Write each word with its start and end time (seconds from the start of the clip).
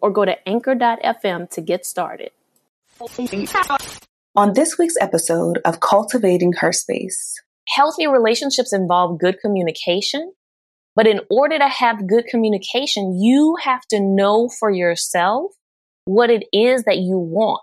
or 0.00 0.10
go 0.10 0.24
to 0.24 0.36
anchor.fm 0.48 1.50
to 1.50 1.60
get 1.60 1.86
started. 1.86 2.30
On 4.34 4.52
this 4.52 4.78
week's 4.78 4.96
episode 5.00 5.58
of 5.64 5.80
Cultivating 5.80 6.52
Her 6.54 6.72
Space, 6.72 7.34
healthy 7.68 8.06
relationships 8.06 8.72
involve 8.72 9.18
good 9.18 9.38
communication. 9.40 10.32
But 10.94 11.06
in 11.06 11.20
order 11.30 11.58
to 11.58 11.68
have 11.68 12.08
good 12.08 12.26
communication, 12.26 13.20
you 13.20 13.56
have 13.62 13.82
to 13.90 14.00
know 14.00 14.48
for 14.48 14.70
yourself 14.70 15.52
what 16.06 16.30
it 16.30 16.44
is 16.52 16.84
that 16.84 16.98
you 16.98 17.18
want. 17.18 17.62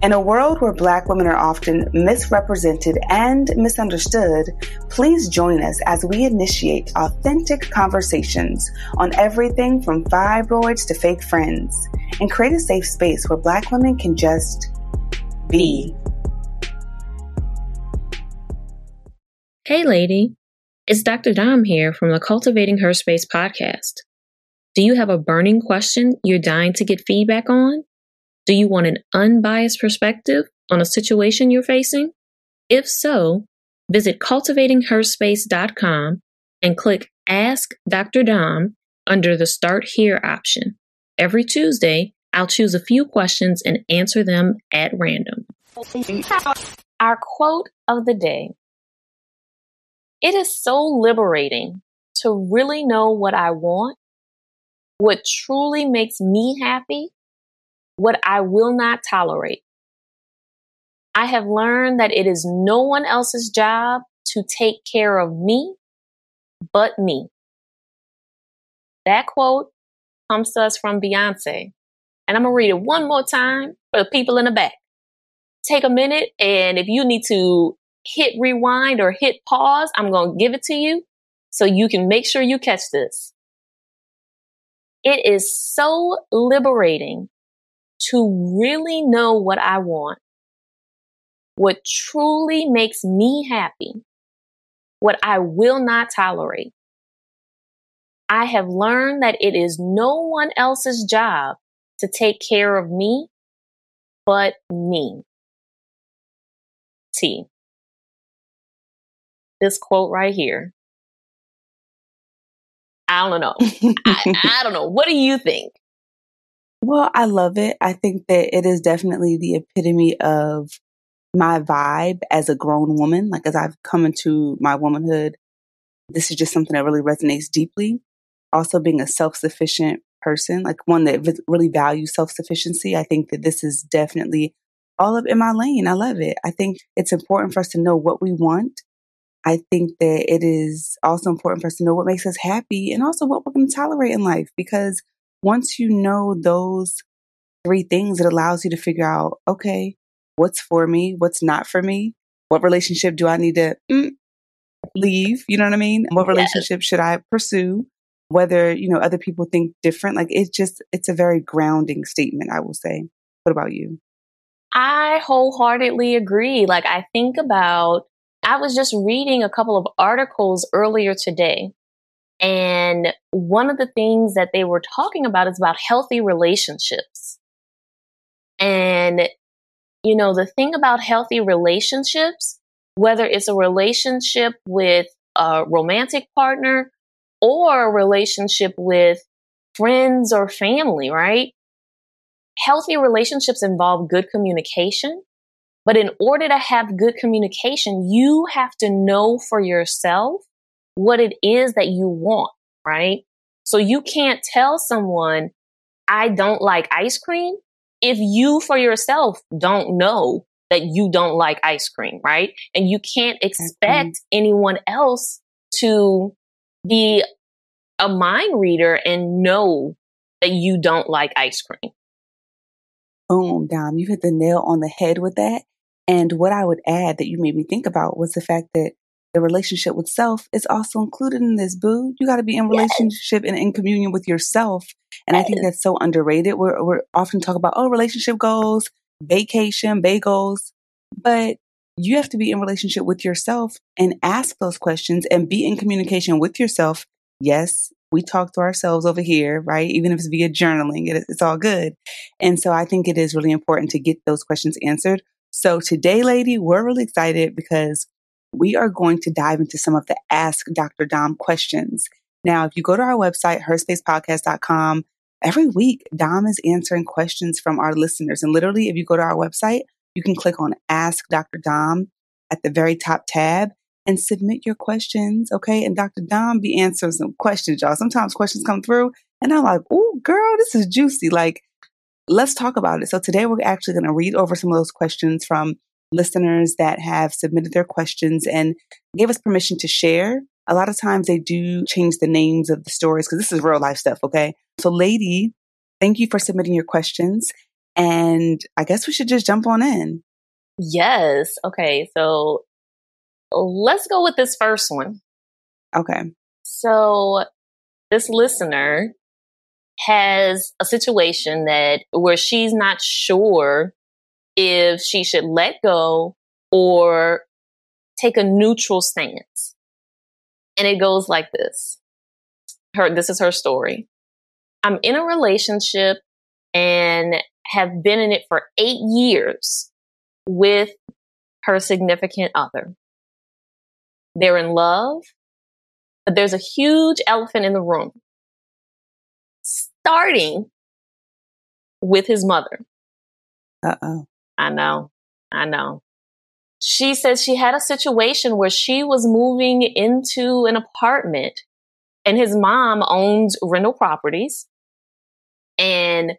In 0.00 0.12
a 0.12 0.20
world 0.20 0.60
where 0.60 0.72
Black 0.72 1.08
women 1.08 1.26
are 1.26 1.36
often 1.36 1.90
misrepresented 1.92 2.98
and 3.08 3.50
misunderstood, 3.56 4.46
please 4.90 5.28
join 5.28 5.60
us 5.60 5.80
as 5.86 6.04
we 6.04 6.24
initiate 6.24 6.92
authentic 6.94 7.68
conversations 7.70 8.70
on 8.96 9.12
everything 9.16 9.82
from 9.82 10.04
fibroids 10.04 10.86
to 10.86 10.94
fake 10.94 11.24
friends 11.24 11.88
and 12.20 12.30
create 12.30 12.52
a 12.52 12.60
safe 12.60 12.86
space 12.86 13.28
where 13.28 13.36
Black 13.36 13.72
women 13.72 13.98
can 13.98 14.14
just 14.14 14.70
be. 15.48 15.92
Hey, 19.64 19.82
lady. 19.82 20.36
It's 20.86 21.02
Dr. 21.02 21.34
Dom 21.34 21.64
here 21.64 21.92
from 21.92 22.12
the 22.12 22.20
Cultivating 22.20 22.78
Her 22.78 22.94
Space 22.94 23.26
podcast. 23.26 23.94
Do 24.76 24.82
you 24.82 24.94
have 24.94 25.08
a 25.08 25.18
burning 25.18 25.60
question 25.60 26.12
you're 26.22 26.38
dying 26.38 26.72
to 26.74 26.84
get 26.84 27.02
feedback 27.04 27.50
on? 27.50 27.82
Do 28.48 28.54
you 28.54 28.66
want 28.66 28.86
an 28.86 28.96
unbiased 29.12 29.78
perspective 29.78 30.46
on 30.70 30.80
a 30.80 30.86
situation 30.86 31.50
you're 31.50 31.62
facing? 31.62 32.12
If 32.70 32.88
so, 32.88 33.44
visit 33.92 34.20
cultivatingherspace.com 34.20 36.22
and 36.62 36.76
click 36.78 37.10
Ask 37.28 37.72
Dr. 37.86 38.22
Dom 38.22 38.74
under 39.06 39.36
the 39.36 39.44
Start 39.44 39.84
Here 39.86 40.18
option. 40.24 40.78
Every 41.18 41.44
Tuesday, 41.44 42.14
I'll 42.32 42.46
choose 42.46 42.74
a 42.74 42.80
few 42.80 43.04
questions 43.04 43.60
and 43.60 43.80
answer 43.90 44.24
them 44.24 44.54
at 44.72 44.92
random. 44.94 45.44
Our 47.00 47.18
quote 47.20 47.68
of 47.86 48.06
the 48.06 48.14
day 48.14 48.52
It 50.22 50.32
is 50.32 50.58
so 50.58 50.86
liberating 50.86 51.82
to 52.22 52.48
really 52.50 52.82
know 52.82 53.10
what 53.10 53.34
I 53.34 53.50
want, 53.50 53.98
what 54.96 55.26
truly 55.26 55.84
makes 55.84 56.18
me 56.18 56.58
happy, 56.62 57.10
what 57.98 58.18
I 58.24 58.40
will 58.40 58.74
not 58.74 59.00
tolerate. 59.08 59.62
I 61.14 61.26
have 61.26 61.46
learned 61.46 61.98
that 61.98 62.12
it 62.12 62.26
is 62.26 62.46
no 62.48 62.82
one 62.82 63.04
else's 63.04 63.50
job 63.50 64.02
to 64.26 64.44
take 64.56 64.76
care 64.90 65.18
of 65.18 65.36
me 65.36 65.74
but 66.72 66.98
me. 66.98 67.26
That 69.04 69.26
quote 69.26 69.72
comes 70.30 70.52
to 70.52 70.62
us 70.62 70.78
from 70.78 71.00
Beyonce. 71.00 71.72
And 72.28 72.36
I'm 72.36 72.44
going 72.44 72.52
to 72.52 72.56
read 72.56 72.70
it 72.70 72.80
one 72.80 73.08
more 73.08 73.24
time 73.24 73.74
for 73.90 74.02
the 74.02 74.10
people 74.10 74.38
in 74.38 74.44
the 74.44 74.52
back. 74.52 74.74
Take 75.64 75.82
a 75.82 75.90
minute, 75.90 76.30
and 76.38 76.78
if 76.78 76.86
you 76.86 77.04
need 77.04 77.22
to 77.28 77.76
hit 78.06 78.34
rewind 78.38 79.00
or 79.00 79.14
hit 79.18 79.36
pause, 79.48 79.90
I'm 79.96 80.12
going 80.12 80.32
to 80.32 80.36
give 80.38 80.54
it 80.54 80.62
to 80.64 80.74
you 80.74 81.02
so 81.50 81.64
you 81.64 81.88
can 81.88 82.06
make 82.06 82.26
sure 82.26 82.42
you 82.42 82.58
catch 82.58 82.82
this. 82.92 83.32
It 85.02 85.26
is 85.26 85.58
so 85.58 86.18
liberating 86.30 87.28
to 88.10 88.58
really 88.60 89.02
know 89.02 89.34
what 89.34 89.58
I 89.58 89.78
want, 89.78 90.18
what 91.56 91.84
truly 91.84 92.66
makes 92.68 93.04
me 93.04 93.48
happy, 93.48 94.02
what 95.00 95.18
I 95.22 95.38
will 95.38 95.84
not 95.84 96.08
tolerate. 96.14 96.72
I 98.28 98.44
have 98.44 98.68
learned 98.68 99.22
that 99.22 99.36
it 99.40 99.54
is 99.54 99.78
no 99.78 100.20
one 100.20 100.50
else's 100.56 101.04
job 101.10 101.56
to 102.00 102.08
take 102.08 102.40
care 102.46 102.76
of 102.76 102.90
me 102.90 103.28
but 104.28 104.56
me. 104.70 105.22
T. 107.14 107.44
This 109.58 109.78
quote 109.78 110.10
right 110.10 110.34
here. 110.34 110.74
I 113.08 113.26
don't 113.26 113.40
know. 113.40 113.54
I, 114.04 114.34
I 114.44 114.60
don't 114.64 114.74
know. 114.74 114.86
What 114.86 115.06
do 115.06 115.16
you 115.16 115.38
think? 115.38 115.72
Well, 116.82 117.10
I 117.14 117.24
love 117.26 117.58
it. 117.58 117.76
I 117.80 117.92
think 117.92 118.26
that 118.28 118.56
it 118.56 118.64
is 118.64 118.80
definitely 118.80 119.36
the 119.36 119.56
epitome 119.56 120.18
of 120.20 120.70
my 121.34 121.60
vibe 121.60 122.20
as 122.30 122.48
a 122.48 122.54
grown 122.54 122.96
woman. 122.96 123.30
Like 123.30 123.46
as 123.46 123.56
I've 123.56 123.80
come 123.82 124.06
into 124.06 124.56
my 124.60 124.76
womanhood, 124.76 125.36
this 126.08 126.30
is 126.30 126.36
just 126.36 126.52
something 126.52 126.74
that 126.74 126.84
really 126.84 127.02
resonates 127.02 127.50
deeply. 127.50 128.00
Also 128.52 128.80
being 128.80 129.00
a 129.00 129.06
self-sufficient 129.06 130.02
person, 130.22 130.62
like 130.62 130.76
one 130.86 131.04
that 131.04 131.40
really 131.46 131.68
values 131.68 132.14
self-sufficiency. 132.14 132.96
I 132.96 133.02
think 133.02 133.30
that 133.30 133.42
this 133.42 133.62
is 133.62 133.82
definitely 133.82 134.54
all 134.98 135.16
up 135.16 135.26
in 135.26 135.38
my 135.38 135.52
lane. 135.52 135.86
I 135.86 135.92
love 135.92 136.20
it. 136.20 136.38
I 136.44 136.50
think 136.50 136.78
it's 136.96 137.12
important 137.12 137.52
for 137.52 137.60
us 137.60 137.68
to 137.70 137.80
know 137.80 137.96
what 137.96 138.22
we 138.22 138.32
want. 138.32 138.80
I 139.44 139.60
think 139.70 139.92
that 140.00 140.32
it 140.32 140.42
is 140.42 140.96
also 141.02 141.30
important 141.30 141.60
for 141.60 141.68
us 141.68 141.76
to 141.76 141.84
know 141.84 141.94
what 141.94 142.06
makes 142.06 142.26
us 142.26 142.36
happy 142.40 142.92
and 142.92 143.02
also 143.02 143.26
what 143.26 143.44
we're 143.44 143.52
going 143.52 143.68
to 143.68 143.74
tolerate 143.74 144.12
in 144.12 144.24
life 144.24 144.48
because 144.56 145.02
once 145.42 145.78
you 145.78 145.90
know 145.90 146.34
those 146.38 146.96
three 147.64 147.82
things, 147.82 148.20
it 148.20 148.26
allows 148.26 148.64
you 148.64 148.70
to 148.70 148.76
figure 148.76 149.06
out, 149.06 149.38
okay, 149.46 149.96
what's 150.36 150.60
for 150.60 150.86
me, 150.86 151.14
what's 151.18 151.42
not 151.42 151.66
for 151.66 151.82
me, 151.82 152.14
what 152.48 152.62
relationship 152.62 153.16
do 153.16 153.26
I 153.26 153.36
need 153.36 153.56
to 153.56 153.76
mm, 153.90 154.10
leave? 154.96 155.44
You 155.48 155.58
know 155.58 155.64
what 155.64 155.74
I 155.74 155.76
mean? 155.76 156.06
What 156.12 156.28
relationship 156.28 156.80
yes. 156.80 156.84
should 156.84 157.00
I 157.00 157.20
pursue? 157.30 157.86
Whether, 158.30 158.74
you 158.74 158.90
know, 158.90 158.98
other 158.98 159.18
people 159.18 159.46
think 159.50 159.72
different. 159.82 160.16
Like 160.16 160.28
it's 160.30 160.50
just, 160.50 160.82
it's 160.92 161.08
a 161.08 161.14
very 161.14 161.40
grounding 161.40 162.04
statement, 162.04 162.50
I 162.52 162.60
will 162.60 162.74
say. 162.74 163.08
What 163.44 163.52
about 163.52 163.72
you? 163.72 163.98
I 164.74 165.20
wholeheartedly 165.22 166.14
agree. 166.14 166.66
Like 166.66 166.84
I 166.84 167.06
think 167.12 167.36
about, 167.38 168.02
I 168.42 168.58
was 168.58 168.74
just 168.74 168.94
reading 168.94 169.42
a 169.42 169.48
couple 169.48 169.76
of 169.76 169.86
articles 169.98 170.68
earlier 170.72 171.14
today 171.14 171.72
and 172.40 173.08
one 173.30 173.68
of 173.68 173.78
the 173.78 173.90
things 173.94 174.34
that 174.34 174.50
they 174.52 174.64
were 174.64 174.82
talking 174.94 175.26
about 175.26 175.48
is 175.48 175.58
about 175.58 175.76
healthy 175.76 176.20
relationships. 176.20 177.38
And, 178.60 179.28
you 180.04 180.16
know, 180.16 180.34
the 180.34 180.46
thing 180.46 180.74
about 180.74 181.00
healthy 181.00 181.40
relationships, 181.40 182.60
whether 182.94 183.24
it's 183.24 183.48
a 183.48 183.54
relationship 183.54 184.54
with 184.68 185.06
a 185.36 185.64
romantic 185.66 186.28
partner 186.34 186.92
or 187.40 187.88
a 187.88 187.92
relationship 187.92 188.74
with 188.76 189.18
friends 189.74 190.32
or 190.32 190.48
family, 190.48 191.10
right? 191.10 191.52
Healthy 192.58 192.96
relationships 192.96 193.62
involve 193.62 194.08
good 194.08 194.28
communication. 194.30 195.22
But 195.84 195.96
in 195.96 196.10
order 196.20 196.48
to 196.48 196.58
have 196.58 196.98
good 196.98 197.14
communication, 197.16 198.10
you 198.10 198.46
have 198.52 198.72
to 198.80 198.90
know 198.90 199.38
for 199.38 199.60
yourself 199.60 200.42
what 200.98 201.20
it 201.20 201.34
is 201.44 201.74
that 201.74 201.86
you 201.86 202.08
want, 202.08 202.50
right? 202.84 203.20
So 203.62 203.78
you 203.78 204.02
can't 204.02 204.42
tell 204.42 204.80
someone, 204.80 205.50
I 206.08 206.28
don't 206.28 206.60
like 206.60 206.88
ice 206.90 207.18
cream 207.18 207.54
if 208.00 208.18
you 208.18 208.58
for 208.60 208.76
yourself 208.76 209.40
don't 209.56 209.96
know 209.96 210.44
that 210.70 210.82
you 210.82 211.08
don't 211.10 211.36
like 211.36 211.60
ice 211.62 211.88
cream, 211.88 212.20
right? 212.24 212.52
And 212.74 212.90
you 212.90 212.98
can't 212.98 213.38
expect 213.42 214.08
mm-hmm. 214.08 214.38
anyone 214.38 214.78
else 214.88 215.40
to 215.76 216.34
be 216.86 217.22
a 218.00 218.08
mind 218.08 218.58
reader 218.58 218.94
and 218.94 219.40
know 219.40 219.94
that 220.40 220.50
you 220.50 220.80
don't 220.80 221.08
like 221.08 221.32
ice 221.36 221.62
cream. 221.62 221.92
Boom, 223.28 223.68
Dom, 223.68 223.98
you 223.98 224.08
hit 224.08 224.22
the 224.22 224.32
nail 224.32 224.64
on 224.66 224.80
the 224.80 224.88
head 224.88 225.18
with 225.18 225.36
that. 225.36 225.62
And 226.08 226.32
what 226.32 226.52
I 226.52 226.64
would 226.64 226.80
add 226.86 227.18
that 227.18 227.28
you 227.28 227.38
made 227.40 227.54
me 227.54 227.62
think 227.62 227.86
about 227.86 228.18
was 228.18 228.32
the 228.32 228.40
fact 228.40 228.68
that 228.74 228.92
the 229.34 229.40
relationship 229.40 229.94
with 229.94 230.08
self 230.08 230.48
is 230.52 230.66
also 230.68 231.00
included 231.00 231.42
in 231.42 231.56
this, 231.56 231.76
boo. 231.76 232.14
You 232.18 232.26
got 232.26 232.36
to 232.36 232.42
be 232.42 232.56
in 232.56 232.68
relationship 232.68 233.44
yes. 233.44 233.50
and 233.50 233.58
in 233.58 233.72
communion 233.72 234.12
with 234.12 234.26
yourself. 234.26 234.86
And. 235.26 235.36
I 235.36 235.42
think 235.42 235.60
that's 235.62 235.82
so 235.82 235.96
underrated. 236.00 236.54
We're, 236.54 236.82
we're 236.82 237.02
often 237.14 237.40
talk 237.40 237.56
about, 237.56 237.74
oh, 237.76 237.88
relationship 237.88 238.38
goals, 238.38 238.90
vacation, 239.22 240.02
bagels, 240.02 240.72
but 241.16 241.56
you 241.96 242.16
have 242.16 242.28
to 242.30 242.38
be 242.38 242.50
in 242.50 242.60
relationship 242.60 243.04
with 243.04 243.24
yourself 243.24 243.76
and 243.98 244.14
ask 244.22 244.56
those 244.60 244.78
questions 244.78 245.26
and 245.26 245.48
be 245.48 245.66
in 245.66 245.76
communication 245.76 246.38
with 246.38 246.60
yourself. 246.60 247.04
Yes, 247.40 247.92
we 248.10 248.22
talk 248.22 248.52
to 248.52 248.60
ourselves 248.60 249.04
over 249.04 249.20
here, 249.20 249.60
right? 249.60 249.90
Even 249.90 250.12
if 250.12 250.18
it's 250.18 250.28
via 250.28 250.48
journaling, 250.48 251.08
it, 251.08 251.24
it's 251.28 251.42
all 251.42 251.58
good. 251.58 251.94
And 252.40 252.58
so 252.58 252.72
I 252.72 252.84
think 252.84 253.08
it 253.08 253.18
is 253.18 253.34
really 253.34 253.50
important 253.50 253.90
to 253.90 253.98
get 253.98 254.18
those 254.26 254.44
questions 254.44 254.78
answered. 254.82 255.22
So 255.50 255.80
today, 255.80 256.22
lady, 256.22 256.58
we're 256.58 256.84
really 256.84 257.02
excited 257.02 257.56
because 257.56 258.06
we 258.52 258.76
are 258.76 258.88
going 258.88 259.18
to 259.20 259.30
dive 259.30 259.60
into 259.60 259.78
some 259.78 259.94
of 259.94 260.06
the 260.06 260.16
Ask 260.30 260.66
Dr. 260.72 261.04
Dom 261.04 261.36
questions. 261.36 262.08
Now, 262.44 262.64
if 262.64 262.72
you 262.76 262.82
go 262.82 262.96
to 262.96 263.02
our 263.02 263.16
website, 263.16 263.62
herspacepodcast.com, 263.62 265.04
every 265.42 265.66
week, 265.66 266.02
Dom 266.14 266.46
is 266.46 266.60
answering 266.64 267.04
questions 267.04 267.60
from 267.60 267.78
our 267.78 267.92
listeners. 267.92 268.42
And 268.42 268.52
literally, 268.52 268.88
if 268.88 268.96
you 268.96 269.04
go 269.04 269.16
to 269.16 269.22
our 269.22 269.36
website, 269.36 269.82
you 270.14 270.22
can 270.22 270.34
click 270.34 270.60
on 270.60 270.74
Ask 270.88 271.28
Dr. 271.28 271.58
Dom 271.62 272.10
at 272.50 272.62
the 272.62 272.70
very 272.70 272.96
top 272.96 273.24
tab 273.28 273.70
and 274.06 274.18
submit 274.18 274.64
your 274.64 274.74
questions. 274.74 275.52
Okay. 275.52 275.84
And 275.84 275.94
Dr. 275.94 276.22
Dom 276.26 276.60
be 276.60 276.80
answering 276.80 277.12
some 277.12 277.34
questions, 277.38 277.82
y'all. 277.82 277.94
Sometimes 277.94 278.34
questions 278.34 278.64
come 278.64 278.82
through 278.82 279.12
and 279.42 279.52
I'm 279.52 279.64
like, 279.64 279.82
oh, 279.90 280.18
girl, 280.22 280.56
this 280.56 280.74
is 280.74 280.86
juicy. 280.86 281.28
Like, 281.28 281.60
let's 282.26 282.54
talk 282.54 282.76
about 282.76 283.02
it. 283.02 283.08
So 283.08 283.18
today 283.18 283.46
we're 283.46 283.58
actually 283.62 283.94
going 283.94 284.06
to 284.06 284.12
read 284.12 284.34
over 284.34 284.54
some 284.54 284.72
of 284.72 284.78
those 284.78 284.90
questions 284.90 285.44
from 285.44 285.74
listeners 286.12 286.74
that 286.78 286.98
have 286.98 287.34
submitted 287.34 287.72
their 287.72 287.84
questions 287.84 288.46
and 288.46 288.74
gave 289.16 289.30
us 289.30 289.38
permission 289.38 289.76
to 289.78 289.88
share. 289.88 290.42
A 290.66 290.74
lot 290.74 290.88
of 290.88 291.00
times 291.00 291.26
they 291.26 291.38
do 291.38 291.84
change 291.86 292.18
the 292.18 292.26
names 292.26 292.70
of 292.70 292.84
the 292.84 292.90
stories 292.90 293.26
because 293.26 293.38
this 293.38 293.52
is 293.52 293.62
real 293.62 293.80
life 293.80 293.96
stuff. 293.96 294.18
Okay. 294.22 294.54
So, 294.78 294.90
lady, 294.90 295.52
thank 296.00 296.18
you 296.18 296.26
for 296.30 296.38
submitting 296.38 296.74
your 296.74 296.84
questions. 296.84 297.50
And 297.96 298.60
I 298.76 298.84
guess 298.84 299.06
we 299.06 299.12
should 299.12 299.28
just 299.28 299.46
jump 299.46 299.66
on 299.66 299.82
in. 299.82 300.22
Yes. 300.78 301.54
Okay. 301.64 302.08
So 302.16 302.64
let's 303.50 304.06
go 304.06 304.22
with 304.22 304.36
this 304.36 304.56
first 304.56 304.90
one. 304.90 305.20
Okay. 305.94 306.32
So 306.62 307.44
this 308.10 308.28
listener 308.28 309.14
has 310.00 310.72
a 310.78 310.84
situation 310.84 311.64
that 311.64 312.04
where 312.12 312.36
she's 312.36 312.72
not 312.72 313.00
sure 313.02 313.92
if 314.60 315.00
she 315.00 315.22
should 315.22 315.44
let 315.44 315.76
go 315.84 316.34
or 316.72 317.42
take 318.18 318.36
a 318.36 318.42
neutral 318.42 319.00
stance. 319.00 319.76
And 320.76 320.86
it 320.86 320.98
goes 320.98 321.28
like 321.28 321.52
this. 321.52 322.00
Her 322.96 323.14
this 323.14 323.30
is 323.30 323.38
her 323.38 323.52
story. 323.52 324.08
I'm 324.82 324.98
in 325.02 325.14
a 325.14 325.22
relationship 325.22 326.18
and 326.74 327.36
have 327.66 328.02
been 328.02 328.18
in 328.18 328.32
it 328.32 328.42
for 328.48 328.64
eight 328.78 328.98
years 329.00 329.92
with 330.48 330.90
her 331.62 331.78
significant 331.78 332.50
other. 332.56 332.94
They're 334.34 334.58
in 334.58 334.70
love, 334.70 335.22
but 336.26 336.34
there's 336.34 336.52
a 336.52 336.58
huge 336.58 337.18
elephant 337.28 337.64
in 337.64 337.74
the 337.74 337.82
room, 337.82 338.10
starting 339.62 340.70
with 342.02 342.26
his 342.26 342.44
mother. 342.44 342.80
Uh 343.84 343.96
oh. 344.02 344.26
I 344.58 344.70
know. 344.70 345.10
I 345.50 345.64
know. 345.64 346.02
She 346.80 347.14
says 347.14 347.42
she 347.42 347.56
had 347.56 347.74
a 347.74 347.80
situation 347.80 348.56
where 348.56 348.70
she 348.70 349.02
was 349.02 349.26
moving 349.26 349.82
into 349.82 350.66
an 350.66 350.76
apartment 350.76 351.60
and 352.24 352.36
his 352.36 352.54
mom 352.54 353.02
owns 353.06 353.56
rental 353.62 353.94
properties. 353.94 354.66
And 355.78 356.32